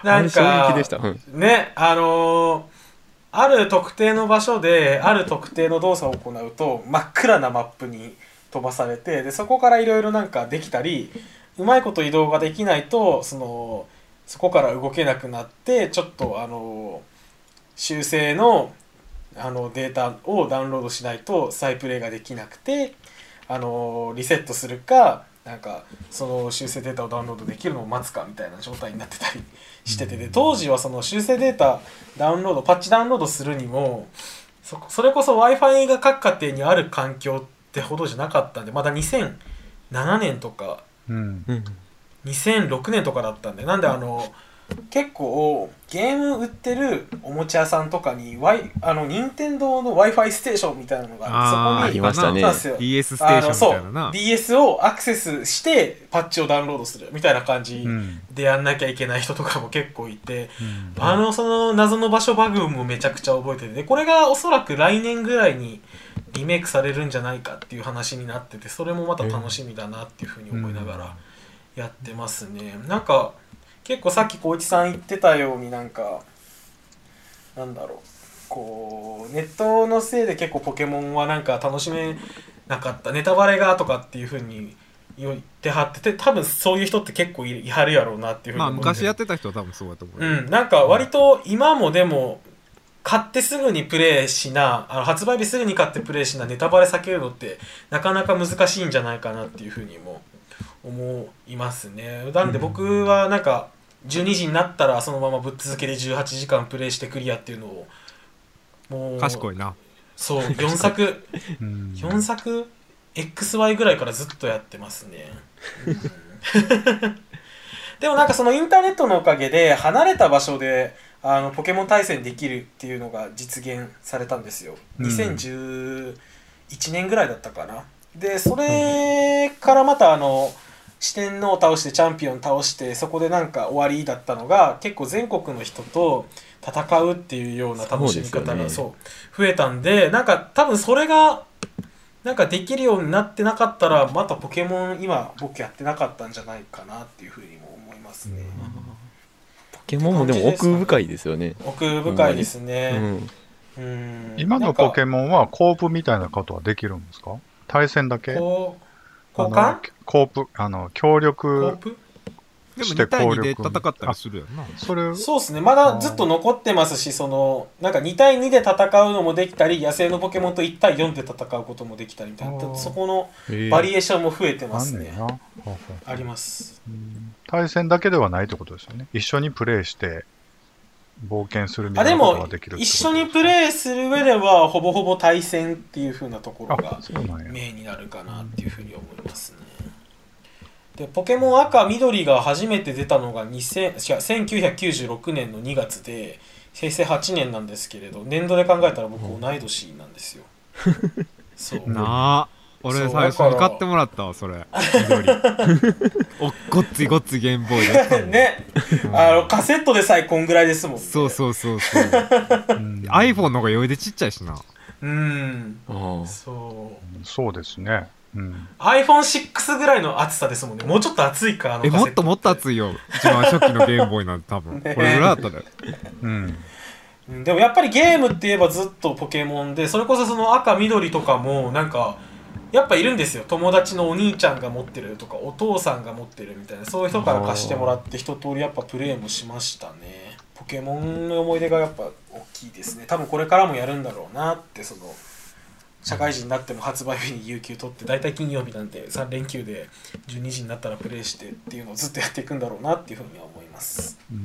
[0.01, 2.63] なんかうん、ねあのー
[3.35, 8.15] ある特定の場所である特定の動作を行うと真っ暗なマップに
[8.51, 11.11] 飛ばされてでそこからいろいろなんかできたり
[11.57, 13.87] うまいこと移動ができないとその
[14.27, 17.01] そこから動けなくなってちょっとあの
[17.75, 18.71] 修正の
[19.35, 22.93] あのデータをダウンロードしないと再プレイができなくて
[23.47, 29.43] あのリセットするかなんかその修正データをダウンロードできるのを待つかみたいな状態になってたり
[29.83, 31.81] しててで当時はその修正データ
[32.17, 34.07] ダウンロードパッチダウンロードするにも
[34.61, 41.43] そそれこそ w i f i が各家庭にある環境ってほどじゃなかったんでまだ2007年とかうん。
[41.47, 41.63] うん。
[42.25, 44.23] 2006年とかだったんでなんであの
[44.89, 52.39] 結構ゲーム売ってるおもちゃ屋さんとかに、y、あの任天堂の w i f i ステーションみたいなのがあってそこにありましたね。
[52.39, 52.41] そう。
[52.41, 54.11] なんですよ DS ステーションみたいなあのなそう。
[54.13, 58.21] DS をアクセスしてパッチをダウンロードするみたいな感じうん。
[58.31, 60.49] でやんなきゃいけない人とかも結構いて、
[60.97, 61.03] うん。
[61.03, 63.73] あのその謎の場所バグもめちゃくちゃ覚えてて。
[63.73, 65.81] でこれがおそらく来年ぐらいに
[66.33, 71.15] リメイクされるんじゃないかっていう話になっててそれもまた楽しみだなっていうふうに思いながら
[71.75, 73.33] やってますね、なんか
[73.83, 76.21] 結構さっき光一さん言ってたようになんか
[77.55, 78.07] なんだろう。
[78.49, 82.15] こうネットのせいで結構ポケモンはなんか楽しめ
[82.67, 83.11] なかった。
[83.11, 84.75] ネタバレがとかっていうふうに
[85.17, 92.41] 言ってはってて多分そういう人って結構いいはるやろうなっていうふうにまあ昔やってた人は多分そうだと思うよ、うん、なんか割と今もでも
[93.03, 100.21] 買ってすぐにプレイしなあの発売日すぐに買ってプレイしなネタバレ避けるのってなかなか難しいんじゃないかなっていうふうにも
[100.83, 102.31] 思いますね。
[102.33, 103.69] なんで僕はなんか
[104.07, 107.87] 12時になったらそのままぶっ続けで18時間プレイしてクリアっていうのを
[108.89, 109.73] もう賢いな。
[110.15, 111.25] そう4作。
[111.61, 111.93] うん。
[111.95, 112.69] 4作
[113.15, 115.31] XY ぐらいからずっとやってますね、
[115.85, 115.99] うん。
[117.99, 124.75] でもなんかそのインターネットのおかげで離れた場所であのポケモン対戦できるっていうのが実現されたんですよ。
[124.99, 125.05] うん。
[125.05, 126.15] 2011
[126.91, 127.85] 年ぐらいだったかな。
[128.15, 130.53] でそれからまたあの
[131.03, 136.25] 四天王を倒してチャンピオン倒してそこでなんか終わりだったのが結構全国の人と
[136.65, 138.95] 戦うっていうような楽しみ方がそうですよ
[139.35, 141.43] そう増えたんでなんか多分それが
[142.23, 148.45] なんかできるようになってなかったらまたポケモン今僕やってなかったんじゃないかなっていうふうにも思いますね、
[149.73, 151.55] ポケモンもでも奥深いですよね。
[151.65, 153.29] 奥深いですうね、ん
[153.77, 154.35] うん。
[154.37, 157.35] 今のポケモンはコープみたいなことはできるんですか？
[157.67, 158.35] 対戦だけ？
[159.37, 159.77] 交換？
[160.05, 161.97] コープ、あの、協コー力、プ
[162.75, 164.65] でもして2対2で戦ったりするやんな。
[164.77, 165.61] それ、そうですね。
[165.61, 172.75] まだずっと残ってますしそのなんか2対2で戦うのもできたり野生のポケモンと1対4で戦うこともできたりみたいな。
[172.75, 173.29] そこの
[173.69, 174.99] バリエーションも増えてまあすね。
[174.99, 175.27] んねんな。
[175.27, 175.77] ほうほう。
[176.05, 176.81] あります。
[176.87, 177.35] うん。
[177.47, 179.07] 対戦だけではないってことですよね。
[179.13, 180.25] 一緒にプレイして、
[181.27, 186.99] 冒険するみあでたいなこともができるってこと一緒にプレイする上ではほぼほぼ対戦っていう風なところあが。
[187.51, 189.57] メインになるかなっていうふうに思いますね。
[190.95, 193.95] でポケモン赤緑が初めて出たのが2000違う
[194.45, 196.39] 1996年の2月で
[196.73, 200.43] 平成8年なんですけれど年度で考えたら僕同い年なんですよ。
[201.55, 202.49] そうなあ
[202.83, 204.65] 俺最初に買ってもらったわそれ。
[205.09, 205.29] 緑
[206.41, 208.65] おごっついごっついゲームボーイでやったもんね。
[209.13, 211.01] あのカセットでさえこんぐらいですもんね。
[211.01, 212.03] そうそうそうそう。
[212.69, 213.05] うん。
[213.07, 214.55] iPhone の方が余裕でちっちゃいしな。
[215.01, 215.79] うん。
[215.87, 216.27] ああ。
[216.27, 217.25] そう。
[217.25, 218.07] そうですね。
[218.35, 218.67] うん。
[218.79, 220.83] iPhone6 ぐらいの厚さですもんね。
[220.83, 222.05] もうちょっと厚いかあのえカセット。
[222.05, 222.91] もっともっと熱いよ。
[223.15, 224.81] 一番初期のゲームボーイなんて多分。
[224.83, 225.63] こねれぐらいだったで
[226.21, 226.57] うん。
[227.29, 227.43] うん。
[227.43, 232.17] でもやっぱりゲームって言えばずっとポケモンでそれこそその赤緑とかもなんか
[232.73, 233.45] やっぱいるんですよ。
[233.47, 236.85] 友達のお兄ちゃんが持ってるとかお父さんが持ってるみたいな。
[236.85, 240.37] そういう人から貸してもらって一通りやっぱプレイもしましたね。
[240.55, 243.05] ポケモンの思い出がやっぱ大きいですね。
[243.07, 245.13] 多分これからもやるんだろうなってその
[246.01, 249.87] 社会人になっても発売日に有給取って大体金曜日なんで3連休で
[250.27, 254.19] 12時になったらプレイしてっていうのをずっとやっていくんだろうなっていうふうには思います。
[254.31, 254.43] うん。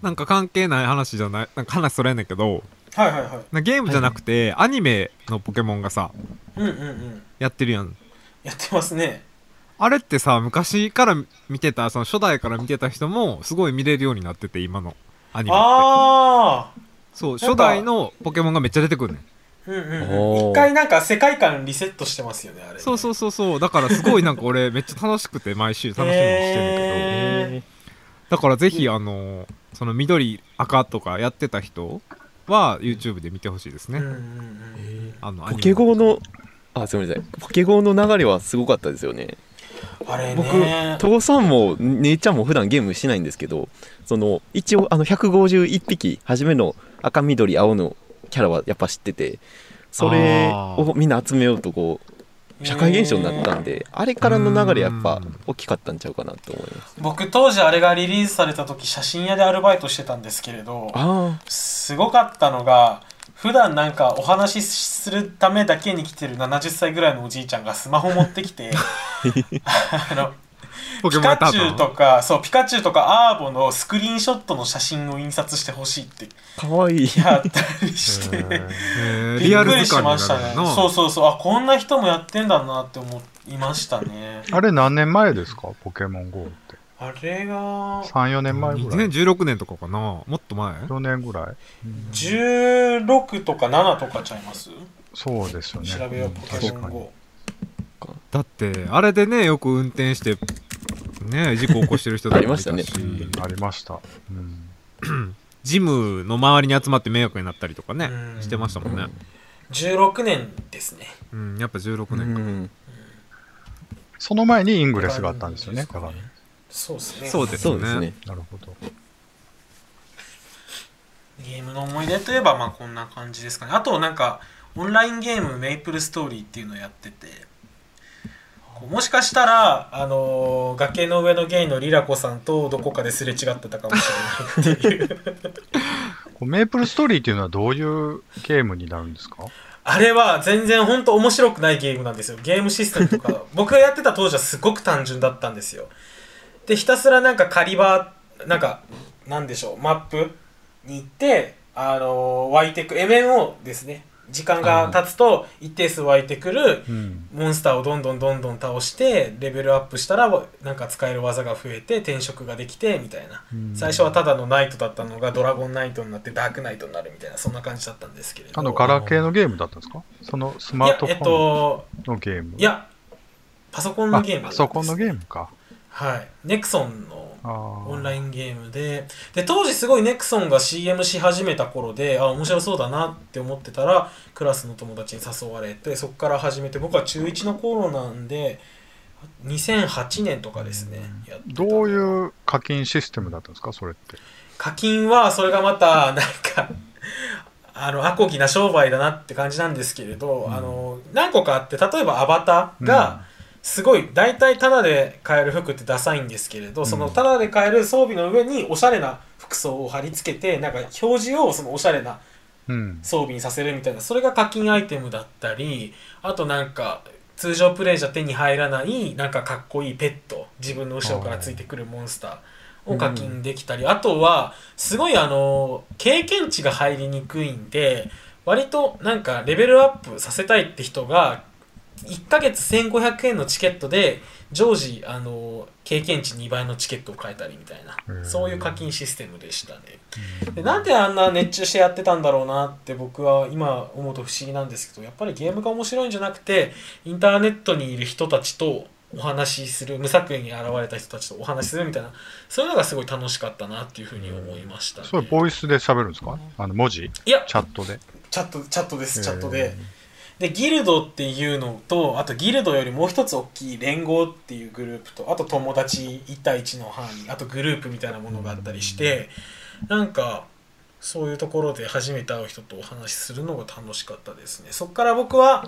[0.00, 2.62] なんか関係ない話じゃないなんか話それんねんけど
[2.96, 3.44] はいはいはい。
[3.52, 6.10] なゲームじゃなくて、アニメのポケモンがさ
[6.56, 7.22] うんうんうん。
[7.38, 7.94] やってるやん。
[8.42, 9.22] やってますね。
[9.78, 11.16] あれってさ昔から
[11.50, 14.96] 見てたその初代から見てた人もすごい見れるようになってて今の
[15.34, 15.62] アニメって。
[15.62, 16.80] ああ
[17.12, 19.70] そうか初代のポケモンがめっちゃ出てくるねん。
[19.70, 20.48] うんうんうおー。
[20.48, 23.60] ん一回なんか世界観リセットしてますよねあれそうそうそうそう。
[23.60, 26.84] だからすごいなんか俺めっちゃ楽しくて毎週楽しみにしてるけど、
[27.52, 28.30] へー。
[28.30, 32.00] だからぜひあのその緑赤とかやってた人
[32.46, 34.56] は YouTube で見てほしいですね、うんうんうん
[35.20, 36.18] あのアポケゴーの
[36.74, 37.22] あすみません。
[37.40, 39.38] ポケゴーの流れはすごかったですよね。
[40.06, 43.68] あれ僕ね父さんも姉ちゃんも普段ゲームしないんですけど
[44.04, 47.96] その一応あの151匹初めの赤緑青の
[48.30, 49.38] キャラはやっぱ知ってて
[49.90, 52.12] それをみんな集めようとこう
[52.62, 56.94] 社会現象になったんであれからの流れやっぱ大きかったんちゃうかなと思います。
[56.98, 63.02] 僕当時あれがリリースされた時写真屋でアルバイトしてたんですけれどあすごかったのが
[63.34, 68.70] 普段なんかお話しするためだけに来てる70歳ぐらいのおじいちゃんがスマホ持ってきて
[69.64, 70.32] あの
[71.02, 76.28] ポケピモンやった後カチュウとかそうピカチュウとかアーボのスクリーンショットの写真を印刷してほしいって。
[76.58, 77.08] あかわいい。
[77.16, 78.44] やったりして。
[79.40, 80.54] リアル図くりしま鑑になるしたね。
[80.54, 81.26] のそうそうそう。
[81.26, 84.42] あこんな人もやってんだなって思いましたね。
[84.50, 85.68] あれ何年前ですか？
[85.82, 86.76] ポケモン GO って。
[86.98, 89.08] あれが3、4年前ぐらい。
[89.08, 89.98] 2016年とかかな。
[89.98, 91.56] もっと前？4年ぐらい。
[92.12, 94.70] 16とか7とかちゃいます？
[95.12, 95.88] そうですよね。
[95.88, 97.12] 調べようポケモン確かに GO
[98.30, 100.36] だってあれでねよく運転して
[101.30, 102.68] ね事故起こしてる人とかもいたし。
[102.70, 104.00] ありましたうんありました。
[104.30, 105.36] うん。
[105.62, 108.42] ジムの周りに集まって迷惑になったりとかねうん。
[108.42, 109.06] してましたもんね。
[109.70, 111.06] 16年ですね。
[111.32, 112.40] うんやっぱ16う年か。
[112.40, 112.70] ん。
[114.18, 115.86] その前にイングレスがあったんですよね。
[116.70, 117.28] そうですね。
[117.28, 118.12] そうですそうですね。
[118.26, 118.74] なるほど。
[121.44, 123.72] ゲームの思い出といえばまあこんな感じですかね。
[123.72, 124.40] あとなんか
[124.74, 127.26] オンラインゲームメイプルストーリーっていうのをやってて
[128.90, 134.02] もしかしたら、あのー崖の上のゲイのリラコさんとどこかですれ違ってたかもし
[134.58, 135.20] れないっていう。
[136.44, 139.44] メープルストーリーっていうのはどういうゲームになるんですか？
[139.84, 142.38] あれは全然本当面白くないゲームなんですよ。
[142.42, 143.42] ゲームシステムとか。
[143.54, 145.88] 僕がやってた当時はすごく単純だったんですよ。
[146.66, 148.12] でひたすらなんか狩り場
[148.46, 148.80] なんか
[149.26, 150.30] なんでしょうマップ
[150.84, 157.28] に行ってあのー湧いてく MMO ですね時間が経つと一定数湧いてくるうん。
[157.32, 160.28] モンスターをどんどんどんどん倒してレベルアップしたら
[160.62, 163.44] なんか使える技が増えて転職ができてみたいな。
[163.74, 168.58] 最初はただのナイトだったのがドラゴンナイトになってダークナイトになるみたいなそんな感じだったんですけれど。
[168.58, 170.02] あの、ガラケーのゲームだったんですか？
[170.22, 172.54] そのスマートフいやえっォとンのゲーム。
[172.58, 172.88] いや
[173.72, 175.50] パソコンのあゲームパソコンのムゲームか。
[175.90, 176.28] はい。
[176.44, 179.06] ネクソンのオンラインゲームで。
[179.34, 188.58] で当時すごいネクソンが CM し始めた頃であ面白そうだなって思ってたらクラスの友達に誘われてそこから始めて僕は中1の頃なんで
[189.44, 191.02] 2008年とかですね
[191.46, 193.72] どういう課金システムだったんですか？
[193.72, 194.16] それって。
[194.58, 196.68] 課金はそれがまたなんか
[197.74, 200.54] あのアコギな商売だなって感じなんですけれど、うん。
[200.54, 203.24] あの何個かあって例えばアバターが
[203.66, 212.20] すごい大体タダで買える服ってダサいんですけれど、んそのタダで買える装備の上におしゃれな服装を貼り付けてなんか表示をそのおしゃれな
[212.68, 213.00] うん。
[213.02, 217.02] 装備にさせるみたいなそれが課金アイテムだったりあとなんか
[217.36, 228.10] 通常プレイじゃ手に入らないなんかかっこいいペット自分の後ろからついてくるモンスターを課金できたり、あとはすごいあの経験値が入りにくいんで
[228.44, 231.42] 割となんかレベルアップさせたいって人が
[232.04, 234.20] 1ヶ月1500円のチケットで
[234.52, 239.80] 常時あの経験値2倍のチケットを買えたりみたいなそういう課金システムでしたね。
[240.54, 246.72] でなんであんな熱中してやってたんだろうなって僕は今思うと不思議なんですけどやっぱりゲームが面白いんじゃなくて
[247.04, 252.12] インターネットにいる人たちとお話しする無作為に現れた人たちとお話しするみたいな
[252.48, 257.98] そういうのがすごい楽しかったなっていうふうに思いました、ね、それボイスで喋るんですかあの文字いやチャットで。
[258.30, 259.74] チャットチャットですチャットで
[260.38, 269.30] でギルドっていうのとあとギルドよりもう一つ大きい連合っていうグループとあと友達1対1の範囲あとグループみたいなものがあったりして
[269.88, 270.46] なんか
[271.00, 274.68] そういうところで初めて会う人とお話しするのが楽しかったですね。
[274.72, 275.64] そこから僕は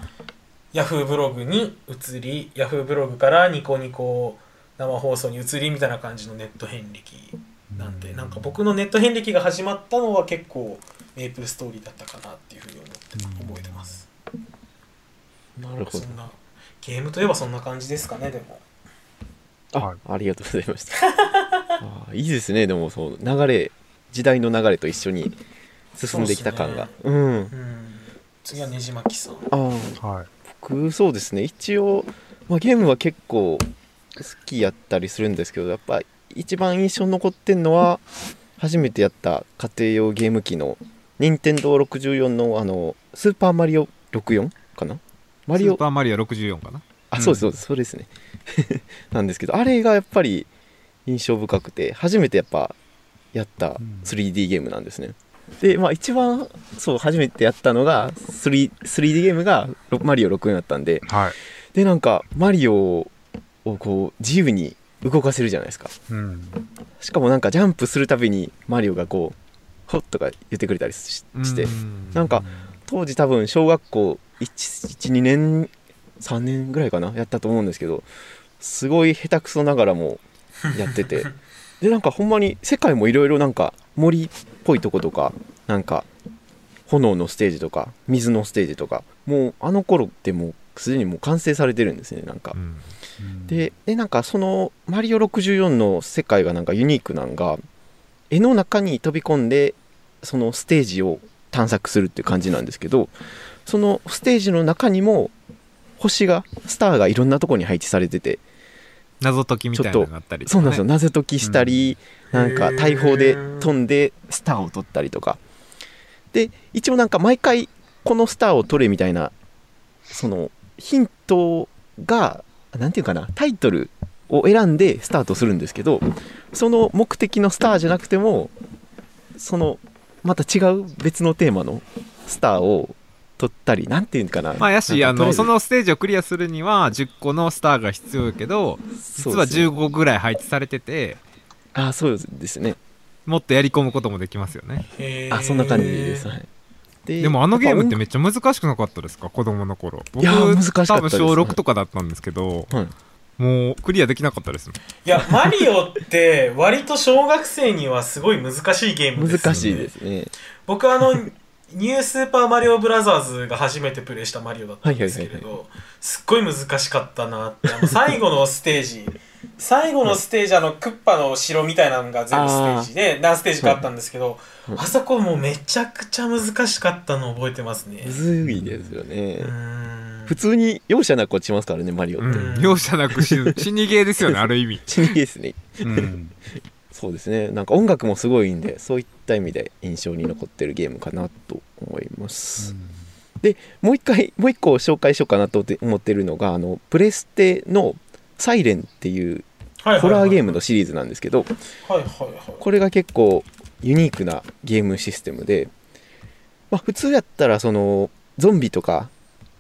[0.73, 4.37] Yahoo ブログに移り Yahoo ブログからニコニコ
[4.77, 7.39] 生放送に移りみたいな感じのネット遍歴
[7.77, 10.79] なんでなんか僕のネット遍歴が始まったのは結構
[11.17, 14.08] メイプルストーリーだったかなっていうふうに思って覚えてます
[15.61, 15.99] なるほど。
[15.99, 16.31] そんな
[16.81, 18.59] ゲームといえばそんな感じですかねでも。
[19.73, 19.97] あ、はい。
[20.09, 20.93] ありがとうございました。
[21.81, 22.67] あーいいですね。
[22.67, 23.71] でもそう流れ
[24.13, 25.33] 時代の流れと一緒に
[25.95, 26.89] 進んできた感が。
[27.03, 27.15] う,、ん。
[27.15, 27.95] うん。
[28.45, 29.35] 次はねじまきさん。
[29.51, 29.57] あ
[30.03, 30.27] あはい。
[30.61, 31.43] 僕そうですね。
[31.43, 32.05] 一応、
[32.49, 36.01] まあ、ゲームは結構好きやったりするんですけどやっぱ
[36.35, 38.01] 一番印象に残ってんのは
[38.59, 40.77] 初めてやった家庭用ゲーム機の
[41.19, 44.99] 任天堂64のあのスーパーマリオ64かな
[45.49, 45.73] マリオ。
[45.73, 46.81] スーパーマリオ64かな。
[47.11, 48.07] あそうですそうです、そうですね。
[49.13, 50.47] なんですけどあれがやっぱり
[51.07, 52.75] 印象深くて初めてやっぱ
[53.33, 54.01] やったうん。
[54.05, 55.15] 3D ゲームなんですね、
[55.61, 56.47] でまあ一番
[56.77, 61.01] そう初めてやったのが 3- 3D ゲームがロマリオ64だったんで。
[61.09, 61.33] はい。
[61.75, 63.11] でなんかマリオを
[63.79, 65.89] こう自由に動かせるじゃないですか。
[66.11, 66.49] うん。
[67.01, 71.65] しかもなんかジャンプするたびにマリオがこうホッとか言ってくれたりしして。
[71.65, 72.11] うん。
[72.13, 72.43] なんか
[72.87, 75.69] 当時多分小学校12年
[76.21, 78.03] 3年ぐらいかなやったと思うんですけど
[78.61, 80.19] すごい下手くそながらも
[80.79, 81.25] やってて。
[81.81, 84.29] でなんかほんまに世界もいろいろなんか森っ
[84.65, 85.33] ぽいとことか
[85.69, 86.05] なんか
[86.89, 92.55] 炎のステージとか水のステージとかもうあの頃ってもうすでにもう完成されてるんですねなんか。
[92.57, 93.47] うん。
[93.47, 97.59] ででなんかそのマリオ64の世界がなんかユニークなんが
[98.31, 99.75] 絵の中に飛び込んで
[100.23, 101.21] そのステージを
[101.51, 103.09] 探索するっていう感じなんですけど
[103.67, 105.31] そのステージの中にも
[105.99, 108.39] 星がスターがいろんなところに配置されてて
[109.21, 110.49] 謎解きみたいなのがあったりね。
[110.49, 110.85] そうなんですよ。
[110.85, 111.97] 謎解きしたり、
[112.31, 115.39] なんか大砲で飛んでスターを取ったりとか。
[116.33, 117.69] で一応なんか毎回
[118.05, 119.33] このスターを取れみたいな
[120.05, 121.69] そのヒント
[122.05, 122.45] が
[122.79, 123.91] なんていうかなタイトル
[124.29, 126.01] を選んでスタートするんですけど
[126.53, 128.51] その目的のスターじゃなくても
[129.39, 129.79] その
[130.29, 131.81] また違う別のテーマの
[132.27, 132.95] スターを
[133.39, 134.55] 取ったりなんていうかな。
[134.55, 139.67] まあやしあのそのステージをクリアするには10個のスターが必要やけど実はそうですね。
[139.69, 141.17] 15ぐらい配置されてて
[141.73, 142.77] あそうですね。
[143.25, 144.87] もっとやり込むこともできますよね。
[145.33, 146.49] あそんな感じです、はい、
[147.05, 149.31] ででもあのゲームってやめっちゃ難しくなかったですか？
[149.31, 150.03] 子供の頃。
[150.13, 151.17] 僕いやー難しかったです。
[151.17, 152.87] 多分小6とかだったんですけどぱはい
[153.39, 159.55] もうクリアできなかったですもんいやマリオって割と小学生にはすごい難しいゲームですよね。
[159.55, 160.25] 難しいですね。
[160.67, 161.15] 僕あの
[161.73, 165.67] ニュースーパーマリオブラザーズが初めてプレイしたマリオだったんですけれはいはいど
[166.01, 167.69] すっごい難しかったなって。
[167.73, 169.07] あの最後のステージ
[169.59, 178.03] 最後のステージあのクッパの城みたいなのが全部ステージで何ステージかあったんですけどうんあそこもうめちゃくちゃ難しかったの覚えてますね。
[178.07, 179.39] むずいですよね。
[179.41, 182.61] うーん普通に容赦なく落ちますからねマリオって、うん。
[182.61, 183.55] 容赦なく死ぬ。
[183.57, 184.79] 死にゲーですよねある意味。
[184.87, 185.55] 死にゲーですね。
[185.81, 186.31] うん。
[186.93, 187.49] そうですね。
[187.49, 192.75] なんか音楽もすごいんでそういった意味で印象に残ってるゲームかなと思います、
[193.81, 197.97] もう一回もう一個紹介しようかなと思ってるのがあのプレステの
[198.37, 199.45] 「サイレンっていう
[199.85, 201.45] ホラーゲームのシリーズなんですけど
[202.61, 203.45] これが結構
[203.81, 205.69] ユニークなゲームシステムで、
[206.71, 209.09] まあ、普通やったらそのゾンビとか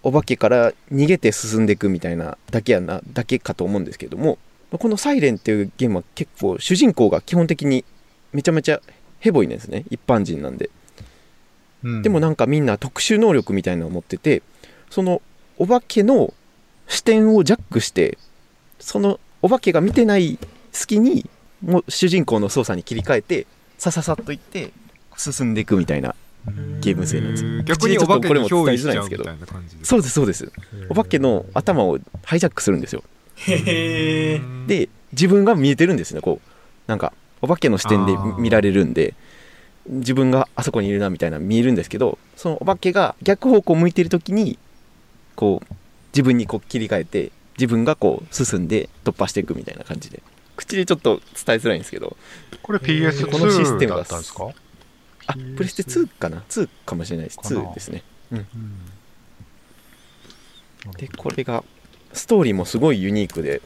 [0.03, 4.39] お化けから逃げて進んでいくみたいなだけやなだけかと思うんですけども
[4.71, 7.85] この「サイレンっていうゲームは結構主人公が基本的に
[8.33, 8.81] めちゃめちゃ
[9.21, 9.85] ヘボいんですね。
[9.91, 10.71] 一般人なんで。
[11.83, 12.03] うん。
[12.03, 14.43] でもなんかみんな特殊能力みたいなのを持ってて
[14.91, 15.23] その
[15.59, 16.35] お化けの
[16.87, 18.19] 視点をジャックして
[18.79, 20.39] そのお化けが見てない
[20.73, 21.29] 隙に
[21.65, 23.47] もう主人公の操作に切り替えて
[23.77, 24.71] さささっといって
[25.17, 26.15] 進んでいくみたいな
[26.81, 29.25] ゲーム性なんですよ逆にお化けに口にちょっとこれも憑依しちゃうみ伝えづらいんですけど。
[29.25, 30.53] たいな感じでそうですそうです。
[30.89, 33.03] お化けの頭をハイジャックするんですよ。
[33.37, 36.21] へえで自分が見えてるんですね。
[36.21, 36.51] こう
[36.87, 37.13] なんか
[37.43, 39.15] お化けの視点で見られるんで
[39.89, 44.59] 自分があそこにいるなみたいな見えるんですけどそのお化けが逆方向向いてる時に
[45.37, 45.75] こう
[46.13, 50.23] 自分にこう切り替えて自分がこう進んで突破していくみたいな感じで。
[50.57, 52.17] 口でちょっと伝えづらいんですけど。
[52.63, 54.49] これこのシステ PS2 ムがだったんですか？
[55.29, 57.39] あプレステ2かな？2かもしれないです。
[57.39, 57.61] かな。
[57.61, 58.03] 2ですね。
[58.33, 58.47] うん。
[60.97, 61.63] でこれが
[62.13, 63.61] ストーリーもすごいユニークで。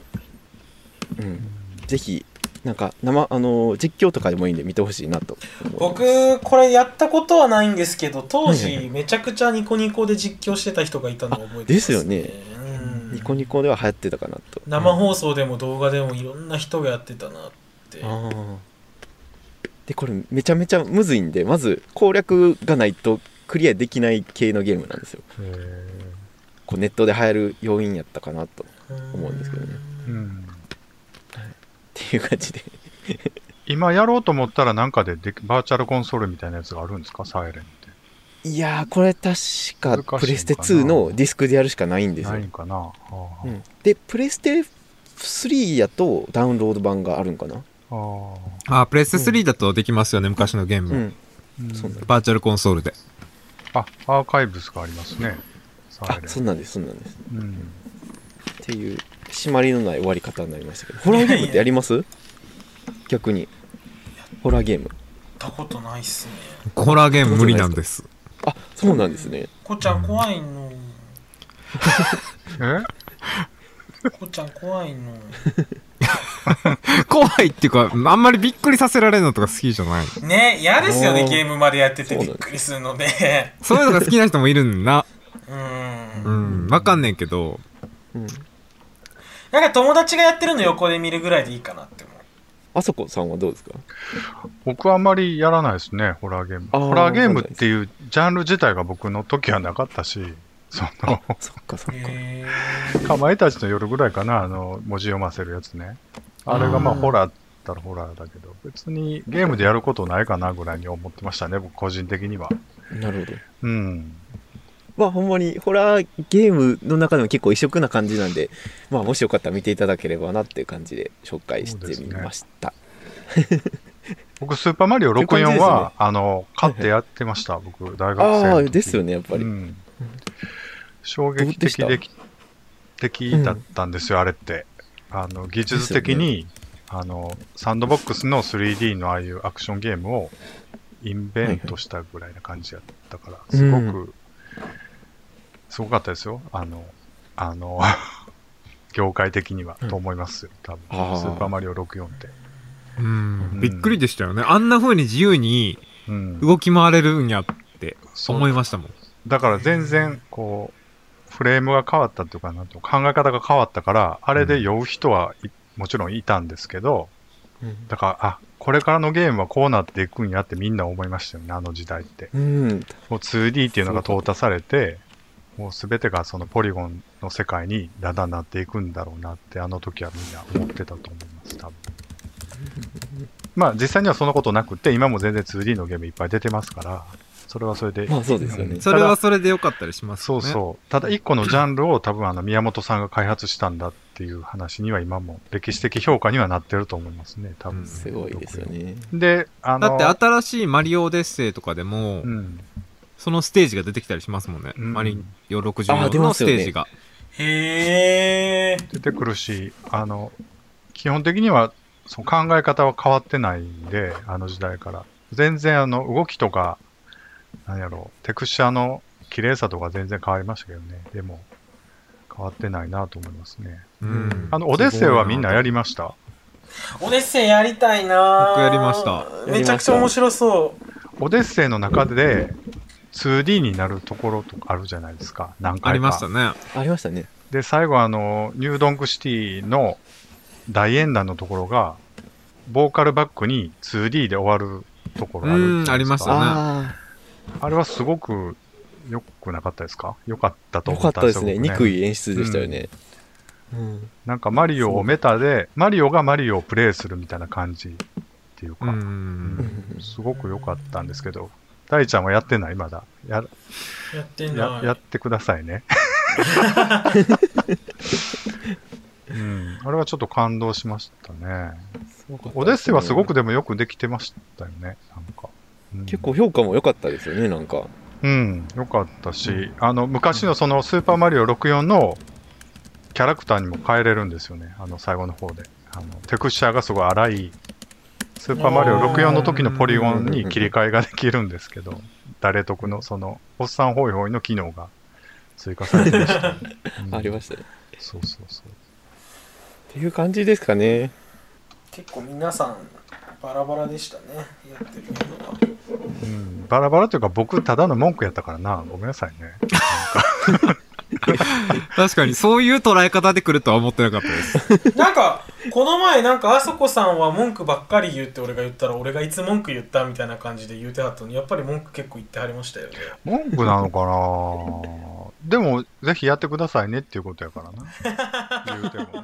[1.17, 1.39] うん。
[1.87, 2.25] ぜひ
[2.63, 5.37] なんか生あの実況とかでもいいんで見てほしいなと
[5.77, 12.31] 僕これやったことはないんですけど当時めちゃくちゃニコニコで実況してた人がいたのを覚えてます、ね、ですよね。
[12.57, 13.11] うん。
[13.13, 14.61] ニコニコでは流行ってたかなと。
[14.65, 17.51] 生放送でも動画でもいろんな人がやってたなっ
[17.89, 18.01] て。
[18.03, 18.55] あー
[19.87, 25.21] でこれめちゃめちゃむずいんでまず攻略がないとクリアできない系のゲームなんですよ。
[25.39, 26.03] へ
[26.65, 28.67] こうネットで流行る要因やったかなとっ
[29.13, 29.73] 思うんですけどね。
[30.07, 30.47] ーうん。
[31.93, 32.63] ていう感じで。
[33.67, 37.25] 今やろうと思ったらなんかででバーチャルコンソールみたいなやつがあるんですか？
[37.25, 38.49] サイレンって。
[38.49, 42.31] いやーこれ確かプレステ2のディスクでやるしかないんですよ。
[42.33, 43.63] ないんかな、はあうん。
[43.83, 44.63] でプレステ
[45.17, 47.63] 3やとダウンロード版があるんかな？
[47.95, 50.89] あああ、プレステ3だとできますよね、昔のゲーム。
[50.89, 50.97] うん。
[50.97, 52.93] うなんだバーチャルコンソールで。
[53.73, 55.37] あ、アーカイブスがありますね。
[55.99, 57.17] あそうなんですそうなんです。
[57.31, 57.51] うん。
[57.51, 62.03] っていう締まりのない終わり方になりましたけどホラーゲームってやります？
[63.09, 63.47] 逆に。
[64.41, 64.85] ホラーゲーム。
[64.85, 64.95] やっ
[65.37, 66.33] たことないっすね。
[66.75, 68.03] ホラーゲーム無理なんです。
[68.45, 69.47] あそうなんですね。
[69.63, 70.71] こっちゃん怖いの。
[72.59, 72.83] え？
[74.09, 75.13] こっちゃん怖いの
[77.07, 80.05] 怖いっていうか、あんまりびっくりさせられるのとか好きじゃない。
[80.21, 85.05] ね嫌ですよねゲームまでやっててびっくりするので そういうのが好きな人もいるんだ。
[85.47, 85.51] う
[86.25, 86.67] うん。
[86.67, 87.59] ん、わかんねんけど、
[88.15, 88.27] うん。
[89.51, 92.17] なんか友達がやってるの横で見るぐらいでいいかなって思う。
[92.75, 93.71] あそこさんはどうですか？
[94.65, 96.67] 僕はあんまりやらないですね、ホラーゲーム。
[96.71, 100.33] ホラーゲームっていうジャンル自体が僕の時はなかったし、
[100.73, 102.45] その、そっかそっかへ
[103.05, 105.97] かまいたちの夜ぐらいかな、あの、文字読ませるやつね。
[106.45, 112.49] あれがまあホラーだったらホラーだけど、別にゲームでやることないかなぐらいに思ってましたね、僕個人的には。
[112.99, 114.15] なるほどうん。
[114.97, 118.51] まあほんまにホラーゲームの中でも結構異色な感じなんで
[118.91, 122.73] まあもしよかったら見ていただければなっていう感じで紹介してみました、
[124.39, 128.47] 僕、スーパーマリオっていう感じ64ですねは、あの、買ってやってました、僕、大学生の時。
[128.47, 129.75] ああですよねやっぱり、うん。
[131.03, 131.99] 衝撃的で
[132.97, 134.65] 的だったんですよ、あれって。
[135.11, 136.47] あの、技術的に、
[136.87, 140.31] あの、サンドボックスの 3D のああいうアクションゲームを
[141.03, 144.13] インベントしたぐらいな感じやったから、いすごく、う
[145.69, 146.41] すごかったですよ。
[146.51, 146.85] あの、
[147.35, 147.81] あの、
[148.93, 150.81] 業界的には、うんと思いますよ、多分。
[150.89, 152.29] スーパーマリオ64って。
[152.99, 154.43] うん、びっくりでしたよね。
[154.45, 156.39] あんな風に自由にうん。
[156.39, 157.45] 動き回れるんやっ
[157.79, 158.93] てそう思いましたもん。
[159.27, 160.82] だから全然、こう、
[161.33, 167.09] フレームが変わったっていうかなんと考え方が変わったから、あれで酔う人はいもちろんいたんですけど、
[167.61, 167.87] うん。
[167.87, 172.29] だから、あ、これからのゲームはこうなっていくんやってみんな思いましたよね、あの時代って。
[172.33, 172.67] うん。
[173.09, 174.99] もう 2D っていうのが淘汰されて、
[175.57, 181.75] もう全てがそのポリゴンの世界にだんだんなっていくんだろうなって、あの時はみんな思ってたと思います、多分。
[183.55, 187.05] まあ実際にはそんなことなくて、今も全然 2D のゲームいっぱい出てますから、
[187.53, 190.41] それはそれでまあそうですよねんそれはそれで良かったりしますよね。
[190.41, 190.89] そうそう。
[190.89, 198.65] ただ一個のジャンルを多分あの宮本さんが開発したんだっていう話には今も歴史的評価にはなってると思いますね、多分、うんすごいですよ。
[198.65, 202.59] ねで、あの、だって新しいマリオオデッセイとかでも、うん。
[203.19, 204.73] そのステージが出てきたりしますもんね。
[204.75, 206.87] うんマリオあ64のステージが。
[207.37, 210.31] へえ出てくるし、あの、
[210.93, 211.71] 基本的には
[212.07, 215.05] その考え方は変わってないんで、あの時代から。
[215.31, 216.77] 全然あの動きとか、
[217.67, 221.01] なんやろう、テクスチャーの綺麗さとか全然変わりましたけどね。
[221.13, 221.39] でも、
[222.35, 223.79] 変わってないなと思いますね。
[224.01, 226.13] うんあの、オデッセイはみんなやりました？
[227.01, 230.73] オデッセイやりたいな僕やりましためちゃくちゃ面白そ
[231.19, 232.51] うオデッセイの中で
[233.13, 235.53] 2D になるところとかあるじゃないですか。
[235.61, 235.89] 何回か。
[235.89, 236.51] ありましたね。
[236.75, 239.99] ありましたねで、最後あの、ニュードンクシティの
[240.71, 241.93] 大演談のところが、
[242.71, 244.83] ボーカルバックに 2D で終わる
[245.19, 247.02] ところあるじゃないですかうんありましたね
[247.63, 248.55] ああれはすごく
[249.09, 250.15] 良くなかったですか？
[250.27, 252.89] 良かったと思ったんかったですね僕憎い演出でしたよね、
[253.73, 257.93] うんなんかマリオをメタで、マリオがマリオをプレイするみたいな感じっ
[258.55, 258.97] ていうか、う。
[260.01, 261.49] すごく良かったんですけど、
[261.89, 262.75] 大ちゃんはやってない？
[262.75, 263.03] まだ。
[263.27, 263.43] や、
[264.13, 265.83] やってんやなやってくださいね。
[269.29, 271.71] うん、あれはちょっと感動しましたね。
[272.53, 275.49] オデッセイはすごくでもよくできてましたよね、なんか。
[275.95, 276.05] うん。
[276.05, 277.87] 結構評価も良かったですよねなんか。
[278.23, 282.17] うん、よかったし、あの、昔のそのスーパーマリオ64の
[283.13, 285.63] キャラクターにも変えれるんですよね、あの、最後の方で。
[285.95, 287.51] あの、テクスチャーがすごい荒い、
[288.39, 292.01] スーパーマリオ64の時のポリゴンに切り替えができるんですけど、
[292.39, 294.87] 誰得のその、おっさんホイホイの機能が
[295.57, 296.55] 追加されてました、
[297.05, 297.15] うん。
[297.15, 297.63] ありましたね。
[297.99, 298.69] そうそうそう。
[298.69, 301.11] っていう感じですかね。
[301.91, 302.77] 結構皆さん
[303.43, 305.57] バラバラでしたねやってるのは
[306.23, 309.53] うん、バラバラというか僕ただの文句やったからな、ごめんなさいね。
[311.95, 314.33] 確かに、そういう捉え方で来るとは思ってなかったで
[314.77, 314.97] す。
[314.97, 322.93] なんかこの前なんかあそこさんは文句ばっかり言って俺が言ったら俺がいつ文句言ったみたいな感じで言うてはったのにやっぱり文句結構言ってはりましたよね
[323.25, 327.83] 文句なのかなでも、ぜひやってくださいねっていうことやからな。
[328.79, 329.21] 言うてもな。